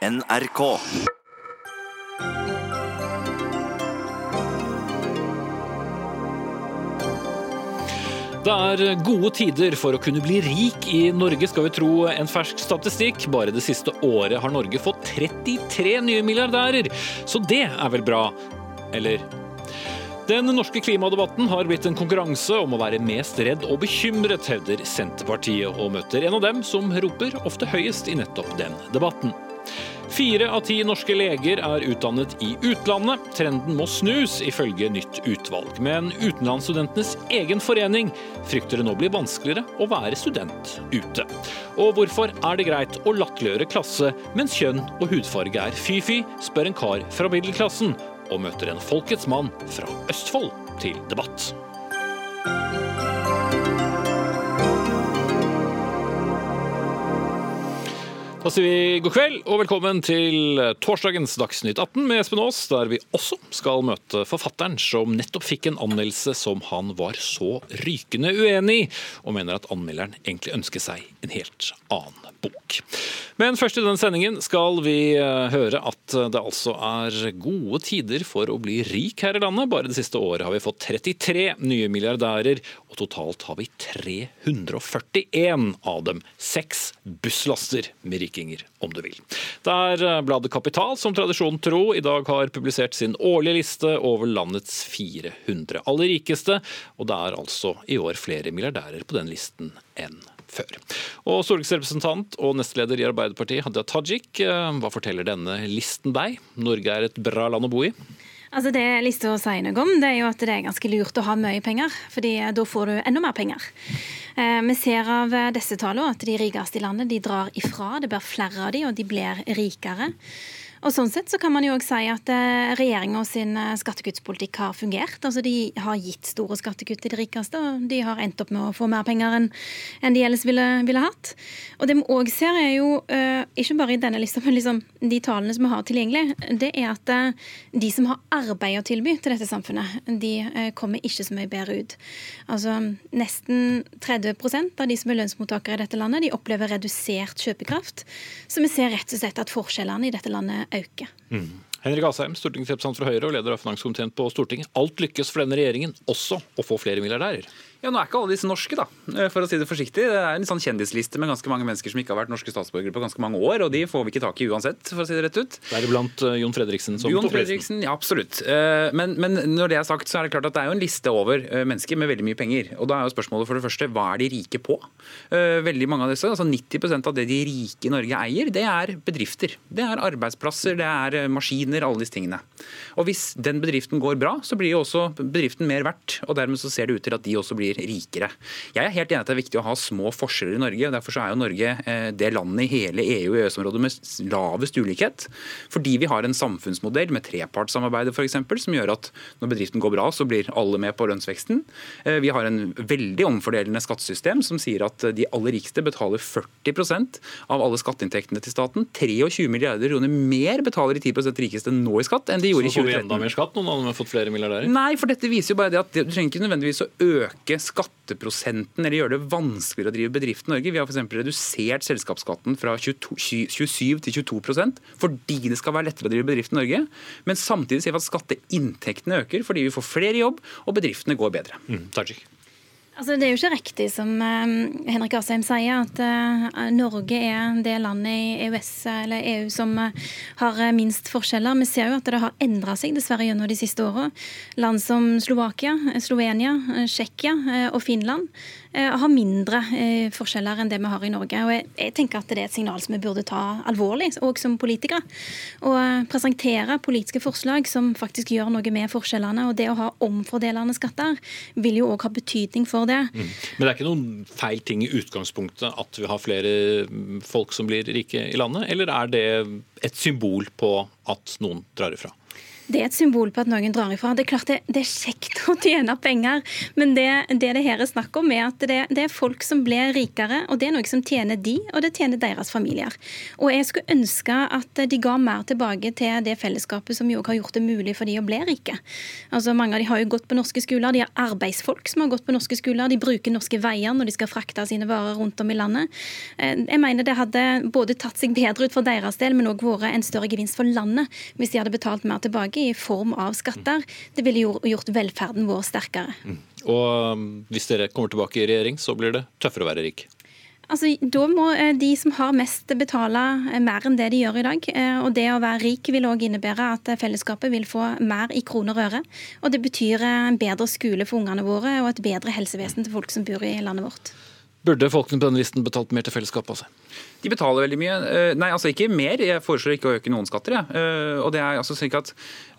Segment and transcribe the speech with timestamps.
[0.00, 0.60] NRK.
[8.40, 12.30] Det er gode tider for å kunne bli rik i Norge, skal vi tro en
[12.32, 13.26] fersk statistikk.
[13.28, 16.88] Bare det siste året har Norge fått 33 nye milliardærer,
[17.28, 18.22] så det er vel bra?
[18.96, 19.20] Eller?
[20.30, 24.80] Den norske klimadebatten har blitt en konkurranse om å være mest redd og bekymret, hevder
[24.88, 29.36] Senterpartiet, og møter en av dem som roper ofte høyest i nettopp den debatten.
[30.20, 33.22] Fire av ti norske leger er utdannet i utlandet.
[33.38, 35.78] Trenden må snus, ifølge nytt utvalg.
[35.80, 38.10] Men utenlandsstudentenes egen forening
[38.50, 41.24] frykter det nå blir vanskeligere å være student ute.
[41.80, 46.68] Og hvorfor er det greit å latterliggjøre klasse, mens kjønn og hudfarge er fy-fy, spør
[46.68, 47.96] en kar fra middelklassen,
[48.28, 50.52] og møter en folkets mann fra Østfold
[50.84, 51.48] til debatt.
[58.40, 62.88] Da sier vi god kveld og velkommen til torsdagens Dagsnytt 18 med Espen Aas, der
[62.88, 68.32] vi også skal møte forfatteren som nettopp fikk en anmeldelse som han var så rykende
[68.32, 68.88] uenig i,
[69.28, 72.80] og mener at anmelderen egentlig ønsker seg en helt annen bok.
[73.40, 78.24] Men først i denne sendingen skal vi eh, høre at det altså er gode tider
[78.28, 79.70] for å bli rik her i landet.
[79.72, 82.60] Bare det siste året har vi fått 33 nye milliardærer,
[82.90, 86.22] og totalt har vi 341 av dem.
[86.36, 89.16] Seks busslaster med rikinger, om du vil.
[89.64, 93.94] Det er eh, bladet Kapital som tradisjonen tro i dag har publisert sin årlige liste
[93.96, 96.60] over landets 400 aller rikeste,
[96.98, 100.78] og det er altså i år flere milliardærer på den listen enn før.
[101.30, 106.40] Og Stortingsrepresentant og nestleder i Arbeiderpartiet, Hadia Tajik, eh, hva forteller denne listen deg?
[106.60, 107.94] Norge er et bra land å bo i?
[108.50, 111.26] Altså Det lista sier noe om, det er jo at det er ganske lurt å
[111.28, 111.90] ha mye penger.
[112.10, 113.62] fordi da får du enda mer penger.
[114.36, 118.00] Eh, vi ser av disse tallene at de rikeste i landet de drar ifra.
[118.00, 120.12] Det blir flere av de, og de blir rikere.
[120.80, 124.62] Og sånn sett så kan man jo også si at eh, regjeringa sin eh, skattekuttspolitikk
[124.62, 125.18] har fungert.
[125.20, 128.62] Altså De har gitt store skattekutt til de rikeste, og de har endt opp med
[128.64, 129.50] å få mer penger enn
[130.16, 131.34] de ellers ville, ville hatt.
[131.78, 134.80] Og det vi òg ser, er jo, uh, ikke bare i denne lista, men liksom
[135.00, 137.12] de tallene som vi har tilgjengelig, det er at
[137.72, 140.32] de som har arbeid å tilby til dette samfunnet, de
[140.78, 141.96] kommer ikke så mye bedre ut.
[142.48, 142.78] Altså
[143.16, 148.04] Nesten 30% av de som er lønnsmottakere i dette landet, de opplever redusert kjøpekraft.
[148.48, 151.08] Så vi ser rett og slett at forskjellene i dette landet øke.
[151.32, 151.50] Mm.
[151.80, 154.68] Henrik Asheim, stortingsrepresentant fra Høyre og leder av finanskomiteen på Stortinget.
[154.76, 157.48] Alt lykkes for denne regjeringen, også å få flere milliardærer?
[157.80, 160.04] Ja, Nå er ikke alle disse norske, da, eh, for å si det forsiktig.
[160.04, 162.92] Det er en sånn kjendisliste med ganske mange mennesker som ikke har vært norske statsborgere
[162.92, 165.16] på ganske mange år, og de får vi ikke tak i uansett, for å si
[165.16, 165.56] det rett ut.
[165.70, 168.42] Deriblant uh, Jon Fredriksen som Jon Fredriksen, ja, absolutt.
[168.44, 170.76] Uh, men, men, når det er sagt, så er det klart at det er jo
[170.76, 172.74] en liste over uh, mennesker med veldig mye penger.
[172.76, 174.76] Og da er jo spørsmålet for det første, hva er de rike på?
[175.30, 178.92] veldig mange av disse, altså 90% av det de rike i Norge eier, det er
[179.06, 179.56] bedrifter.
[179.72, 182.40] Det er arbeidsplasser, det er maskiner, alle disse tingene.
[182.98, 186.60] Og hvis den bedriften går bra, så blir jo også bedriften mer verdt, og dermed
[186.60, 188.30] så ser det ut til at de også blir rikere.
[188.74, 190.88] Jeg er helt enig at det er viktig å ha små forskjeller i Norge.
[190.88, 194.10] og Derfor så er jo Norge eh, det landet i hele EU- og EØS-området med
[194.32, 195.26] lavest ulikhet.
[195.72, 199.10] Fordi vi har en samfunnsmodell med trepartssamarbeidet f.eks., som gjør at
[199.40, 201.62] når bedriften går bra, så blir alle med på lønnsveksten.
[202.04, 207.20] Eh, vi har en veldig omfordelende skattesystem som sier at de aller rikeste betaler 40%
[207.48, 208.88] av alle skatteinntektene til staten.
[208.96, 212.72] 23 milliarder kroner mer betaler de 10 rikeste nå i skatt enn de gjorde i
[212.72, 212.74] 2013.
[212.74, 214.70] Så får vi enda mer skatt nå når vi har fått flere milliardærer?
[214.70, 218.84] Nei, for dette viser jo bare det at du trenger ikke nødvendigvis å øke skatteprosenten
[218.84, 220.72] eller gjøre det vanskeligere å drive bedrift i Norge.
[220.72, 221.14] Vi har f.eks.
[221.20, 223.18] redusert selskapsskatten fra 22,
[223.52, 226.82] 27 til 22% fordi det skal være lettere å drive bedrift i Norge.
[227.28, 231.34] Men samtidig ser vi at skatteinntektene øker fordi vi får flere jobb og bedriftene går
[231.40, 231.62] bedre.
[231.68, 231.88] Mm.
[232.98, 234.50] Altså, det er jo ikke riktig som uh,
[234.90, 240.08] Henrik Asheim sier, at uh, Norge er det landet i EØS eller EU som uh,
[240.42, 241.56] har minst forskjeller.
[241.62, 244.10] Vi ser jo at det har endra seg dessverre gjennom de siste åra.
[244.60, 248.28] Land som Slovakia, Slovenia, Tsjekkia og Finland
[248.72, 249.60] har mindre
[250.14, 251.40] forskjeller enn det vi har i Norge.
[251.46, 254.56] Og jeg, tenker at det er et signal som vi burde ta alvorlig, òg som
[254.60, 255.00] politikere.
[255.66, 259.48] Og presentere politiske forslag som faktisk gjør noe med forskjellene.
[259.50, 261.18] Og det å ha omfordelende skatter
[261.58, 263.00] vil jo òg ha betydning for det.
[263.10, 263.26] Mm.
[263.26, 266.54] Men det er ikke noen feil ting i utgangspunktet at vi har flere
[267.26, 269.26] folk som blir rike i landet, eller er det
[269.86, 270.72] et symbol på
[271.10, 272.12] at noen drar ifra?
[272.70, 274.12] Det er et symbol på at noen drar ifra.
[274.14, 276.44] Det er klart det, det er kjekt å tjene penger,
[276.78, 277.08] men det
[277.40, 280.44] det, det her er snakk om, er at det, det, er folk som blir rikere,
[280.52, 282.94] og det er noe som tjener de, og det tjener deres familier.
[283.40, 287.38] Og jeg skulle ønske at de ga mer tilbake til det fellesskapet som jo har
[287.40, 288.76] gjort det mulig for de å bli rike.
[289.34, 292.12] Altså Mange av de har jo gått på norske skoler, de har arbeidsfolk som har
[292.12, 295.40] gått på norske skoler, de bruker norske veier når de skal frakte sine varer rundt
[295.42, 295.90] om i landet.
[296.38, 297.44] Eh, jeg mener det hadde
[297.74, 300.68] både tatt seg bedre ut for deres del, men òg vært en større gevinst for
[300.68, 303.84] landet hvis de hadde betalt mer tilbake i form av skatter.
[304.14, 306.14] Det ville gjort velferden vår sterkere.
[306.24, 306.38] Mm.
[306.68, 310.06] Og um, hvis dere kommer tilbake i regjering, så blir det tøffere å være rik?
[310.70, 314.38] Altså, da må eh, de som har mest, betale eh, mer enn det de gjør
[314.38, 314.68] i dag.
[314.70, 318.44] Eh, og det å være rik vil òg innebære at fellesskapet vil få mer i
[318.46, 319.00] kroner og øre.
[319.42, 323.10] Og det betyr en bedre skole for ungene våre og et bedre helsevesen til folk
[323.10, 324.12] som bor i landet vårt.
[324.66, 326.54] Burde folkene på denne listen betalt mer til fellesskapet?
[326.54, 326.79] Altså?
[327.20, 327.96] De betaler veldig mye.
[328.08, 329.20] Eh, nei, altså ikke mer.
[329.20, 330.56] Jeg foreslår ikke å øke noen skatter.
[330.56, 330.62] Ja.
[330.72, 332.12] Eh, og det er altså slik at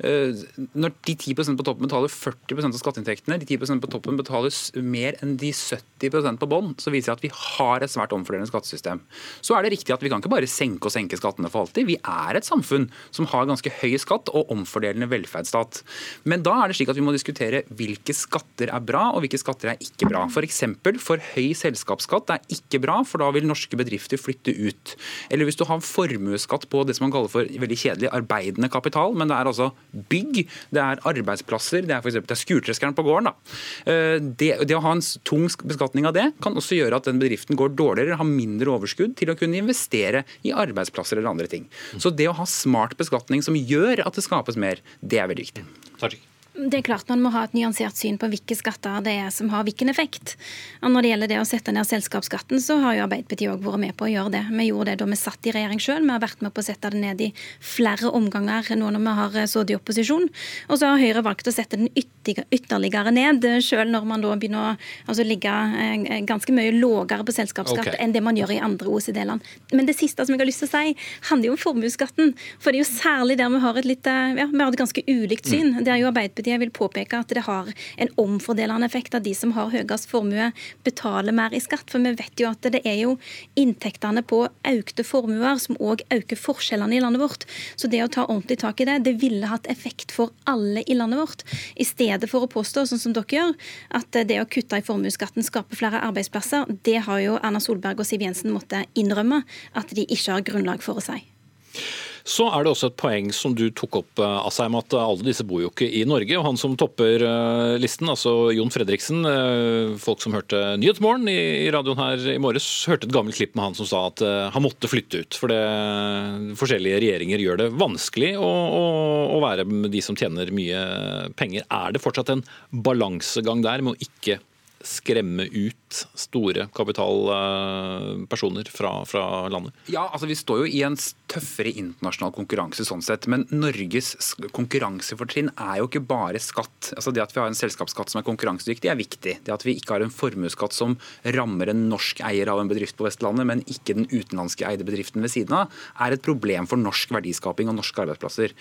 [0.06, 0.38] eh,
[0.78, 4.54] Når de 10% på toppen betaler 40% av skatteinntektene, de 10% på toppen betaler
[4.86, 8.52] mer enn de 70% på bånn, så viser det at vi har et svært omfordelende
[8.52, 9.02] skattesystem.
[9.42, 11.90] Så er det riktig at vi kan ikke bare senke og senke skattene for alltid.
[11.90, 15.82] Vi er et samfunn som har ganske høy skatt og omfordelende velferdsstat.
[16.30, 19.42] Men da er det slik at vi må diskutere hvilke skatter er bra og hvilke
[19.42, 20.28] skatter er ikke bra.
[20.30, 20.64] F.eks.
[20.86, 24.96] For, for høy selskapsskatt er ikke bra, for da vil norske bedrifter flytte ut.
[25.30, 29.16] Eller hvis du har formuesskatt på det som man kaller for veldig kjedelig arbeidende kapital,
[29.18, 29.72] men det er altså
[30.12, 32.46] bygg, det er arbeidsplasser, det er f.eks.
[32.46, 33.32] skurtreskeren på gården.
[33.32, 33.36] da.
[34.40, 37.60] det, det, å ha en tung beskatning av det kan også gjøre at den bedriften
[37.60, 41.70] går dårligere, har mindre overskudd til å kunne investere i arbeidsplasser eller andre ting.
[41.98, 45.50] Så det å ha smart beskatning som gjør at det skapes mer, det er veldig
[45.50, 45.66] viktig.
[46.02, 46.31] Takk.
[46.62, 49.50] Det er klart Man må ha et nyansert syn på hvilke skatter det er som
[49.54, 50.36] har hvilken effekt.
[50.82, 53.82] Og Når det gjelder det å sette ned selskapsskatten, så har jo Arbeiderpartiet òg vært
[53.82, 54.42] med på å gjøre det.
[54.52, 56.06] Vi gjorde det da vi satt i regjering sjøl.
[56.06, 57.30] Vi har vært med på å sette det ned i
[57.66, 60.28] flere omganger nå når vi har sittet i opposisjon.
[60.70, 64.62] Og så har Høyre valgt å sette den ytterligere ned, sjøl når man da begynner
[64.62, 64.76] å
[65.10, 68.00] altså, ligge eh, ganske mye lågere på selskapsskatt okay.
[68.04, 69.50] enn det man gjør i andre OECD-land.
[69.74, 70.96] Men det siste som jeg har lyst til å si,
[71.32, 72.36] handler jo om formuesskatten.
[72.62, 75.06] For det er jo særlig der vi har et litt, ja, vi har et ganske
[75.10, 75.74] ulikt syn.
[75.82, 79.34] Det er jo Arbeiderpartiet Arbeiderpartiet vil påpeke at det har en omfordelende effekt at de
[79.36, 80.52] som har høyest formue,
[80.84, 81.90] betaler mer i skatt.
[81.90, 83.18] For vi vet jo at det er jo
[83.56, 87.46] inntektene på økte formuer som òg øker forskjellene i landet vårt.
[87.76, 90.98] Så det å ta ordentlig tak i det, det ville hatt effekt for alle i
[90.98, 91.46] landet vårt.
[91.76, 93.58] I stedet for å påstå, sånn som dere gjør,
[93.98, 98.08] at det å kutte i formuesskatten skaper flere arbeidsplasser, det har jo Erna Solberg og
[98.08, 99.44] Siv Jensen måttet innrømme
[99.78, 101.22] at de ikke har grunnlag for å si.
[102.28, 105.46] Så er det også et poeng som du tok opp, eh, Asheim, at alle disse
[105.48, 106.38] bor jo ikke i Norge.
[106.38, 111.70] og Han som topper eh, listen, altså Jon Fredriksen, eh, folk som hørte Nyhetsmorgen i
[111.74, 114.22] radioen her i morges, hørte et gammelt klipp med han som sa at
[114.54, 115.38] han måtte flytte ut.
[115.38, 115.62] For det,
[116.60, 118.86] forskjellige regjeringer gjør det vanskelig å, å,
[119.38, 120.82] å være de som tjener mye
[121.40, 121.66] penger.
[121.74, 124.40] Er det fortsatt en balansegang der med å ikke
[124.88, 129.74] skremme ut store kapitalpersoner fra, fra, landet?
[129.92, 130.98] Ja, altså Vi står jo i en
[131.32, 133.28] tøffere internasjonal konkurranse sånn sett.
[133.32, 134.16] Men Norges
[134.56, 136.94] konkurransefortrinn er jo ikke bare skatt.
[136.96, 139.38] Altså Det at vi har en selskapsskatt som er konkurransedyktig er viktig.
[139.46, 140.98] Det at vi ikke har en formuesskatt som
[141.38, 145.24] rammer en norsk eier av en bedrift på Vestlandet, men ikke den utenlandske eide bedriften
[145.24, 148.56] ved siden av, er et problem for norsk verdiskaping og norske arbeidsplasser.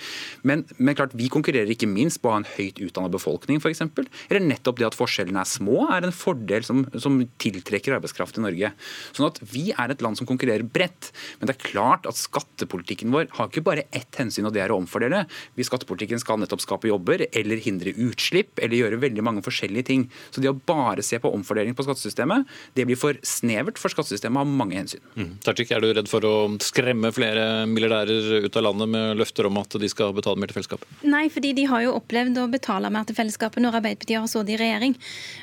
[0.46, 3.82] Men, men klart, vi konkurrerer ikke minst på å ha en høyt utdannet befolkning, f.eks.
[4.28, 8.44] Eller nettopp det at forskjellene er små, er en fordel som, som tiltrekker arbeidskraft i
[8.44, 8.72] Norge.
[9.16, 11.10] Sånn at Vi er et land som konkurrerer bredt.
[11.40, 14.74] Men det er klart at skattepolitikken vår har ikke bare ett hensyn, og det er
[14.74, 15.24] å omfordele.
[15.58, 20.06] Vi skattepolitikken skal nettopp skape jobber, eller hindre utslipp, eller gjøre veldig mange forskjellige ting.
[20.30, 24.42] Så det å bare se på omfordeling på skattesystemet, det blir for snevert, for skattesystemet
[24.42, 25.02] har mange hensyn.
[25.16, 25.32] Mm.
[25.44, 26.34] Tajik, er du redd for å
[26.64, 30.60] skremme flere milliardærer ut av landet med løfter om at de skal betale mer til
[30.60, 31.00] fellesskapet?
[31.06, 34.54] Nei, fordi de har jo opplevd å betale mer til fellesskapet når Arbeiderpartiet har sittet
[34.54, 34.96] i regjering.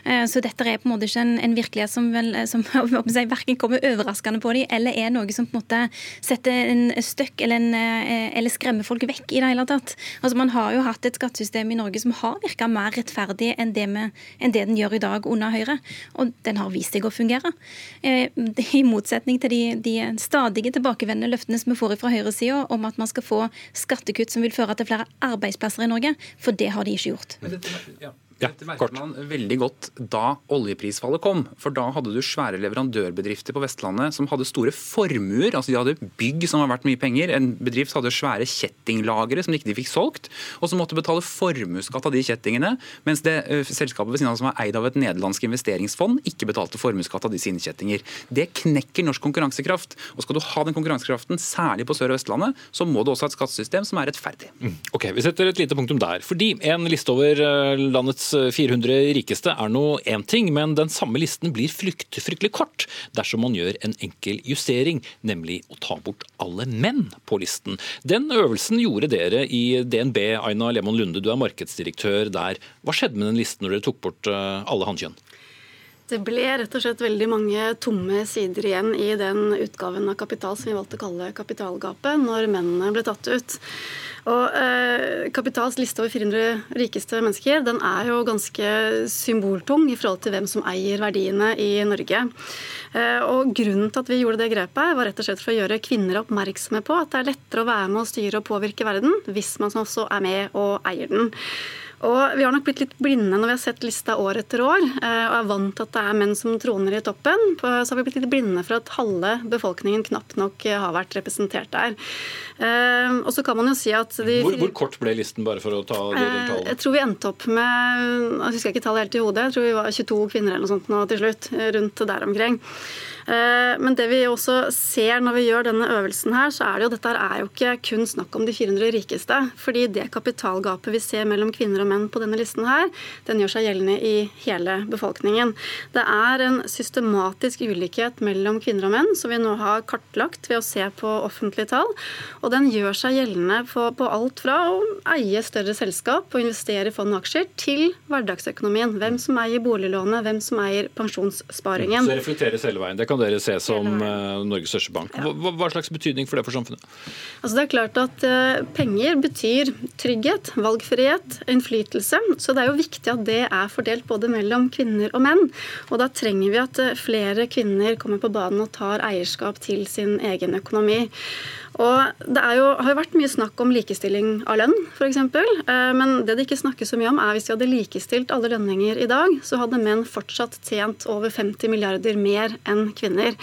[0.06, 2.64] Eh, så dette er på en måte ikke en, en virkelighet som, vel, som
[3.14, 5.82] si, verken kommer overraskende på dem, eller er noe som på en måte
[6.26, 9.96] setter en støkk eller, en, eh, eller skremmer folk vekk i det hele tatt.
[10.22, 13.74] Altså Man har jo hatt et skattesystem i Norge som har virka mer rettferdig enn
[13.76, 15.78] det, med, enn det, den gjør i dag under Høyre,
[16.18, 17.54] og den har vist seg å fungere.
[18.02, 18.30] Eh,
[18.80, 22.98] I motsetning til de, de stadige tilbakevendende løftene som vi får fra høyresida om at
[23.00, 23.42] man skal få
[23.78, 27.38] skattekutt som vil føre til flere arbeidsplasser i Norge, for det har de ikke gjort.
[27.44, 28.14] Men dette, ja.
[28.38, 31.39] Ja, Dette merket man veldig godt da oljeprisfallet kom.
[31.58, 35.56] For da hadde du svære leverandørbedrifter på Vestlandet som hadde store formuer.
[35.58, 37.34] altså De hadde bygg som var verdt mye penger.
[37.34, 40.29] En bedrift hadde svære kjettinglagre som de ikke fikk solgt,
[40.62, 42.75] og som måtte betale formuesskatt av de kjettingene,
[43.10, 46.50] mens det uh, selskapet ved siden av som var eid av et nederlandsk investeringsfond, ikke
[46.51, 48.06] betalte formuesskatt av de sine kjettinger.
[48.29, 49.98] Det knekker norsk konkurransekraft.
[50.13, 53.25] Og skal du ha den konkurransekraften, særlig på Sør- og Vestlandet, så må du også
[53.25, 54.53] ha et skattesystem som er rettferdig.
[54.94, 56.22] Ok, Vi setter et lite punktum der.
[56.25, 57.39] Fordi en liste over
[57.82, 62.88] landets 400 rikeste er nå én ting, men den samme listen blir frykt, fryktelig kort
[63.18, 67.80] dersom man gjør en enkel justering, nemlig å ta bort alle menn på listen.
[68.08, 72.62] Den øvelsen gjorde dere i DNB, Aina Lehmann Lunde, du er markedsdirektør der.
[72.84, 75.18] Hva skjedde med den listen når dere tok bort eh, alle hannkjønn?
[76.08, 80.56] Det ble rett og slett veldig mange tomme sider igjen i den utgaven av Kapital
[80.56, 83.58] som vi valgte å kalle Kapitalgapet, når mennene ble tatt ut.
[84.28, 88.72] Og eh, Kapitals liste over 400 rikeste mennesker den er jo ganske
[89.12, 92.26] symboltung i forhold til hvem som eier verdiene i Norge.
[92.92, 95.60] Eh, og Grunnen til at vi gjorde det grepet, var rett og slett for å
[95.62, 98.88] gjøre kvinner oppmerksomme på at det er lettere å være med å styre og påvirke
[98.88, 101.32] verden hvis man også er med og eier den.
[102.06, 104.84] Og Vi har nok blitt litt blinde når vi har sett lista år etter år
[105.01, 107.42] eh, og er vant til at det er menn som troner i toppen.
[107.58, 111.18] Så har vi blitt litt blinde for at halve befolkningen knapt nok eh, har vært
[111.18, 111.98] representert der.
[112.62, 115.63] Eh, Og så kan man jo si at de Hvor, hvor kort ble listen, bare
[115.63, 116.70] for å ta det tallet?
[116.70, 119.68] Jeg tror vi endte opp med jeg husker ikke tallet helt i hodet, jeg tror
[119.68, 121.51] vi var 22 kvinner eller noe sånt nå til slutt.
[121.77, 122.62] rundt der omkring.
[123.28, 126.88] Eh, Men det vi også ser når vi gjør denne øvelsen her, så er det
[126.88, 129.38] jo dette er jo ikke kun snakk om de 400 rikeste.
[129.60, 132.88] Fordi det kapitalgapet vi ser mellom kvinner og menn på denne listen her,
[133.28, 134.16] den gjør seg gjeldende i
[134.46, 135.54] hele befolkningen.
[135.96, 140.62] Det er en systematisk ulikhet mellom kvinner og menn som vi nå har kartlagt ved
[140.62, 141.92] å se på offentlige tall.
[142.42, 144.80] Og den gjør seg gjeldende på, på alt fra å
[145.18, 148.96] eie større selskap og investere i fond og aksjer, til hverdagsøkonomien.
[149.02, 152.08] Hvem som eier boliglånet, hvem som eier pensjonssparingen.
[152.08, 152.98] Så reflekteres hele veien.
[153.00, 155.16] Det kan dere se som eh, Norges største bank.
[155.18, 156.84] Hva, hva slags betydning for det for samfunnet?
[157.42, 162.22] Altså det er klart at eh, Penger betyr trygghet, valgfrihet, innflytelse.
[162.42, 165.46] Så det er jo viktig at det er fordelt både mellom kvinner og menn.
[165.92, 169.88] Og da trenger vi at eh, flere kvinner kommer på banen og tar eierskap til
[169.90, 171.06] sin egen økonomi.
[171.78, 175.20] Og Det er jo, har jo vært mye snakk om likestilling av lønn, f.eks.
[175.98, 179.00] Men det det ikke snakkes så mye om, er hvis vi hadde likestilt alle lønninger
[179.04, 183.38] i dag, så hadde menn fortsatt tjent over 50 milliarder mer enn kvinner.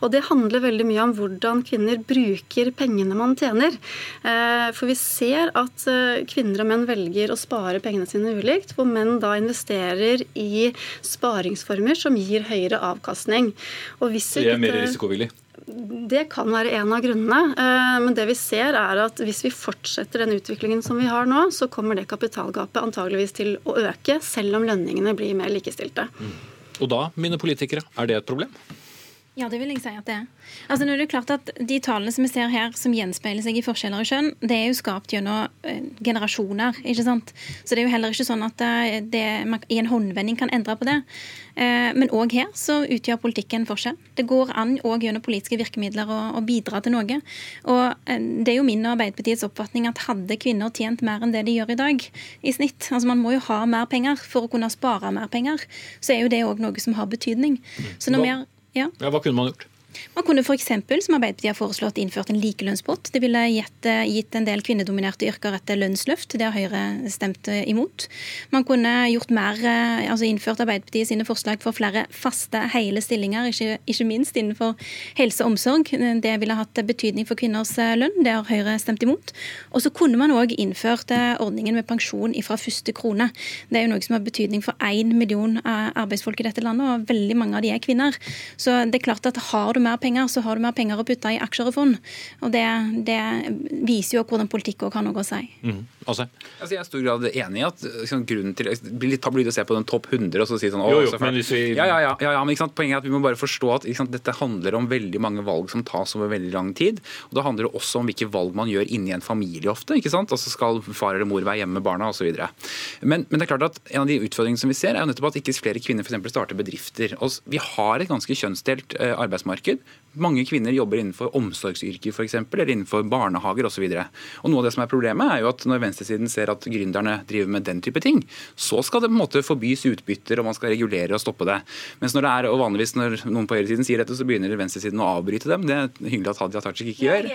[0.00, 3.78] Og Det handler veldig mye om hvordan kvinner bruker pengene man tjener.
[4.26, 8.74] Eh, For vi ser at eh, kvinner og menn velger å spare pengene sine ulikt,
[8.76, 10.70] hvor menn da investerer i
[11.06, 13.52] sparingsformer som gir høyere avkastning.
[14.00, 15.30] Og hvis de er mer risikovillig?
[15.66, 17.40] Det kan være en av grunnene.
[17.58, 21.26] eh, Men det vi ser er at hvis vi fortsetter den utviklingen som vi har
[21.26, 26.08] nå, så kommer det kapitalgapet antageligvis til å øke, selv om lønningene blir mer likestilte.
[26.80, 28.52] Og da, mine politikere, er det et problem?
[29.36, 30.52] Ja, det vil jeg si at det er.
[30.72, 33.58] Altså, nå er det klart at De tallene som vi ser her, som gjenspeiler seg
[33.60, 36.78] i forskjeller i kjønn, det er jo skapt gjennom eh, generasjoner.
[36.80, 37.34] ikke sant?
[37.60, 40.52] Så det er jo heller ikke sånn at eh, det, man i en håndvending kan
[40.56, 41.02] endre på det.
[41.52, 44.00] Eh, men òg her så utgjør politikken forskjell.
[44.16, 47.20] Det går an òg gjennom politiske virkemidler å, å bidra til noe.
[47.68, 51.36] Og eh, det er jo min og Arbeiderpartiets oppfatning at hadde kvinner tjent mer enn
[51.36, 52.08] det de gjør i dag,
[52.40, 55.60] i snitt Altså man må jo ha mer penger for å kunne spare mer penger.
[56.00, 57.60] Så er jo det òg noe som har betydning.
[58.00, 58.90] Så når vi har ja.
[59.00, 59.66] Ja, Hva kunne man gjort?
[60.16, 63.10] Man kunne f.eks., som Arbeiderpartiet har foreslått, innført en likelønnspott.
[63.12, 66.38] Det ville gitt, eh, gitt en del kvinnedominerte yrker et lønnsløft.
[66.38, 68.08] Det har Høyre stemt eh, imot.
[68.54, 73.50] Man kunne gjort mer, eh, altså innført Arbeiderpartiet sine forslag for flere faste, hele stillinger,
[73.50, 74.74] ikke, ikke minst innenfor
[75.18, 75.90] helse og omsorg.
[76.22, 78.22] Det ville hatt betydning for kvinners eh, lønn.
[78.24, 79.32] Det har Høyre stemt imot.
[79.72, 83.30] Og så kunne man òg innført eh, ordningen med pensjon fra første krone.
[83.70, 86.86] Det er jo noe som har betydning for én million eh, arbeidsfolk i dette landet,
[86.86, 88.16] og veldig mange av de er kvinner.
[88.60, 91.06] Så det er klart at har du mer penger, så har du mer penger å
[91.06, 91.98] putte i aksjer og fond.
[92.44, 92.64] Og det,
[93.06, 93.20] det
[93.86, 95.42] viser jo hvordan politikk òg har noe å si.
[95.62, 95.84] Mm.
[96.06, 96.26] Altså,
[96.56, 99.22] Altså, jeg er i stor grad enig i at liksom, grunnen til Det blir litt
[99.24, 101.18] tabloid å se på den topp 100 og så si sånn å, Jo, jo, så
[101.20, 102.74] men hvis vi- ja, ja, ja, ja, ja, men ikke sant?
[102.78, 105.44] Poenget er at vi må bare forstå at ikke sant, dette handler om veldig mange
[105.46, 107.00] valg som tas over veldig lang tid.
[107.30, 109.98] Og da handler det også om hvilke valg man gjør inni en familie ofte.
[109.98, 110.30] ikke sant?
[110.34, 112.30] Altså Skal far eller mor være hjemme med barna osv.
[113.02, 115.10] Men, men det er klart at en av de utfordringene som vi ser, er jo
[115.10, 117.16] nettopp at ikke flere kvinner for eksempel starter bedrifter.
[117.20, 119.75] Og vi har et ganske kjønnsdelt eh, arbeidsmarked.
[119.76, 120.02] Yrkesliv.
[120.16, 123.84] Mange kvinner jobber innenfor omsorgsyrker for eksempel, eller innenfor barnehager osv.
[123.84, 127.50] Noe av det som er problemet er jo at når venstresiden ser at gründerne driver
[127.52, 128.22] med den type ting,
[128.56, 131.58] så skal det på en måte forbys utbytter og man skal regulere og stoppe det.
[132.00, 135.02] Mens når det er, og vanligvis når noen på høyresiden sier dette, så begynner venstresiden
[135.04, 135.66] å avbryte dem.
[135.68, 137.30] Det er hyggelig at Hadia Tajik ikke gjør.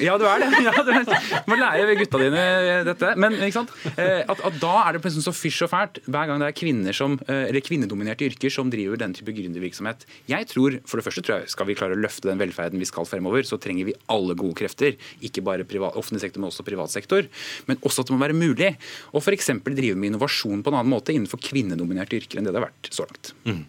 [0.00, 0.50] Ja, du er det.
[0.64, 2.44] Ja, du du må lære gutta dine
[2.88, 3.12] dette.
[3.20, 3.74] Men ikke sant?
[4.00, 6.56] Eh, at, at da er det plutselig så fysj og fælt hver gang det er
[6.56, 10.08] kvinner som, eh, eller kvinnedominerte yrker som driver den type gründervirksomhet.
[10.30, 12.88] Jeg tror, for det første tror jeg, skal vi klare å løfte den velferden vi
[12.88, 14.98] skal fremover, så trenger vi alle gode krefter.
[15.24, 17.28] Ikke bare privat, offentlig sektor, men også privat sektor.
[17.68, 18.74] Men også at det må være mulig
[19.12, 19.52] å f.eks.
[19.64, 22.92] drive med innovasjon på en annen måte innenfor kvinnedominerte yrker enn det det har vært
[22.92, 23.32] så langt.
[23.48, 23.64] Mm.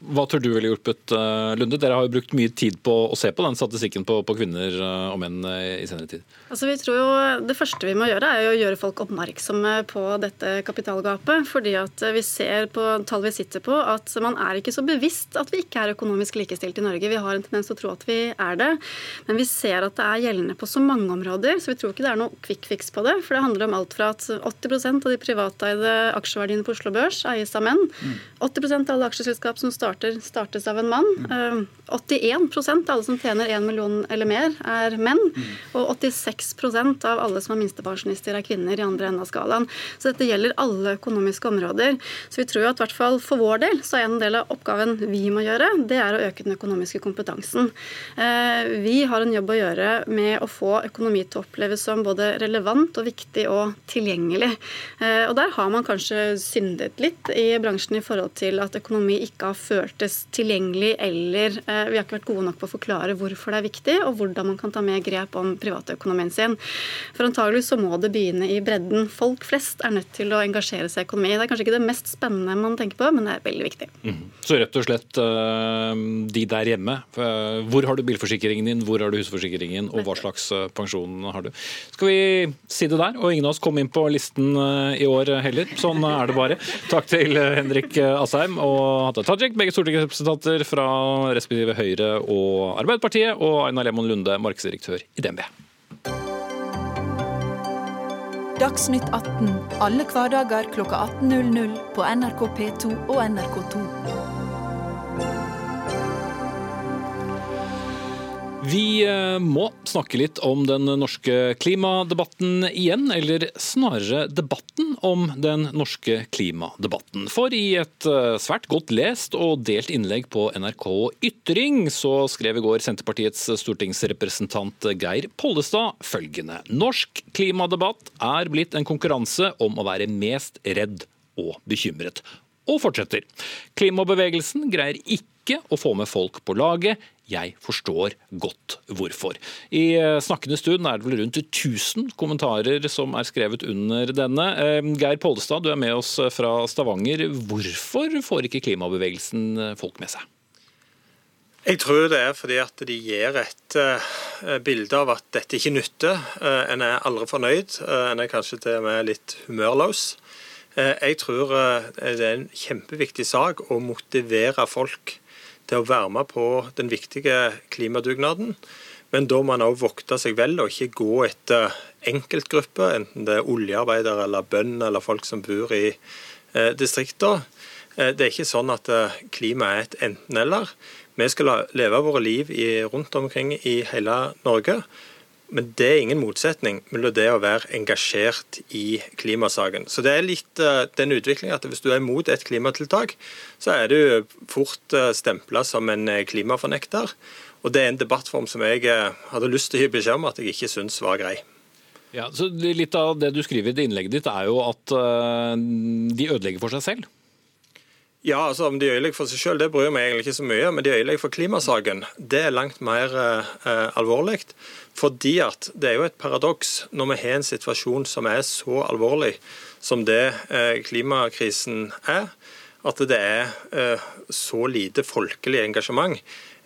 [0.00, 1.76] Hva tror du ville hjulpet, eh, Lunde?
[1.76, 4.72] Dere har jo brukt mye tid på å se på den statistikken på, på kvinner
[4.72, 6.22] eh, og menn eh, i senere tid.
[6.48, 7.08] Altså, vi tror jo
[7.44, 11.44] Det første vi må gjøre, er å gjøre folk oppmerksomme på dette kapitalgapet.
[11.50, 15.36] fordi at vi ser på tall vi sitter på at man er ikke så bevisst
[15.36, 17.12] at vi ikke er økonomisk likestilt i Norge.
[17.12, 18.70] Vi har en tendens til å tro at vi er det,
[19.28, 21.60] men vi ser at det er gjeldende på så mange områder.
[21.60, 23.18] Så vi tror ikke det er noe quick fix på det.
[23.26, 27.20] For det handler om alt fra at 80% av de privateide aksjeverdiene på Oslo Børs
[27.28, 27.84] eies av menn.
[28.40, 31.66] 80% av alle aksjeselskap som starter starter, startes av en mann.
[31.86, 35.20] 81 eh, av alle som tjener 1 million eller mer, er menn.
[35.74, 39.66] Og 86% av alle som er minstepensjonister, er kvinner i andre enden av skalaen.
[39.98, 41.98] Så dette gjelder alle økonomiske områder.
[42.28, 44.96] Så vi tror at hvert fall for vår del så er en del av oppgaven
[45.10, 47.70] vi må gjøre, det er å øke den økonomiske kompetansen.
[48.16, 52.04] Eh, vi har en jobb å gjøre med å få økonomi til å oppleves som
[52.06, 54.52] både relevant og viktig og tilgjengelig.
[55.02, 59.18] Eh, og der har man kanskje syndet litt i bransjen i forhold til at økonomi
[59.26, 62.72] ikke har ført føltes tilgjengelig, eller eh, vi har ikke vært gode nok på å
[62.74, 66.56] forklare hvorfor det er viktig, og hvordan man kan ta mer grep om privatøkonomien sin.
[67.16, 69.08] For antagelig så må det begynne i bredden.
[69.12, 71.32] Folk flest er nødt til å engasjere seg i økonomi.
[71.34, 73.90] Det er kanskje ikke det mest spennende man tenker på, men det er veldig viktig.
[74.04, 74.20] Mm.
[74.46, 76.04] Så rett og slett eh,
[76.36, 76.98] de der hjemme.
[77.16, 81.46] Eh, hvor har du bilforsikringen din, hvor har du husforsikringen, og hva slags pensjon har
[81.46, 81.50] du?
[81.94, 82.20] Skal vi
[82.70, 84.52] si det der, og ingen av oss kom inn på listen
[84.96, 85.68] i år heller.
[85.80, 86.56] Sånn er det bare.
[86.90, 90.86] Takk til Henrik Asheim og Hatta Tajik, begge stortingsrepresentanter fra
[91.36, 95.44] respektive Høyre og Arbeiderpartiet, og Einar Lemon Lunde, markedsdirektør i DNB.
[98.60, 104.29] Dagsnytt 18 alle hverdager kl 18.00 på NRK P2 og NRK2.
[108.60, 115.70] Vi eh, må snakke litt om den norske klimadebatten igjen, eller snarere debatten om den
[115.72, 117.24] norske klimadebatten.
[117.32, 120.86] For i et eh, svært godt lest og delt innlegg på NRK
[121.30, 126.60] Ytring, så skrev i går Senterpartiets stortingsrepresentant Geir Pollestad følgende.
[126.68, 131.08] Norsk klimadebatt er blitt en konkurranse om å være mest redd
[131.40, 132.20] og bekymret.
[132.68, 133.24] Og fortsetter.
[133.80, 137.00] Klimabevegelsen greier ikke å få med folk på laget.
[137.30, 139.38] Jeg forstår godt hvorfor.
[139.70, 144.48] I eh, snakkende stund er det vel rundt 1000 kommentarer som er skrevet under denne.
[144.58, 147.28] Eh, Geir Pollestad, du er med oss fra Stavanger.
[147.50, 150.26] Hvorfor får ikke klimabevegelsen eh, folk med seg?
[151.68, 153.74] Jeg tror det er fordi at de gir et
[154.64, 156.22] bilde av at dette ikke nytter.
[156.40, 157.76] en er aldri fornøyd.
[157.84, 160.16] en er kanskje til og med litt humørløs.
[160.80, 161.52] jeg tror
[162.00, 165.19] det er en kjempeviktig sak å motivere folk
[165.70, 166.46] til å være med på
[166.78, 168.56] den viktige klimadugnaden.
[169.10, 171.74] Men da må man òg vokte seg vel og ikke gå etter
[172.10, 177.42] enkeltgrupper, enten det er oljearbeidere eller bønder eller folk som bor i eh, distriktene.
[177.96, 180.70] Eh, det er ikke sånn at eh, klima er et enten-eller.
[181.18, 184.78] Vi skal leve våre liv i, rundt omkring i hele Norge.
[185.50, 189.88] Men det er ingen motsetning mellom det å være engasjert i klimasaken.
[189.90, 193.16] Så det er litt uh, den utviklingen at hvis du er imot et klimatiltak,
[193.58, 194.00] så er du
[194.50, 197.14] fort uh, eh, stempla som en uh, klimafornekter.
[197.66, 200.38] Og det er en debattform som jeg hadde lyst til å gi beskjed om at
[200.40, 201.34] jeg ikke syns var grei.
[202.14, 206.62] Ja, så Litt av det du skriver i innlegget ditt, er jo at de ødelegger
[206.62, 207.10] for seg selv.
[208.20, 210.72] Ja, altså om de øyelegger for seg selv, det bryr meg egentlig ikke så mye.
[210.76, 214.42] Men de øyelegger for klimasaken, det er langt mer eh, alvorlig.
[214.92, 218.82] Fordi at det er jo et paradoks når vi har en situasjon som er så
[218.90, 219.38] alvorlig
[219.80, 222.28] som det eh, klimakrisen er,
[222.84, 226.20] at det er eh, så lite folkelig engasjement.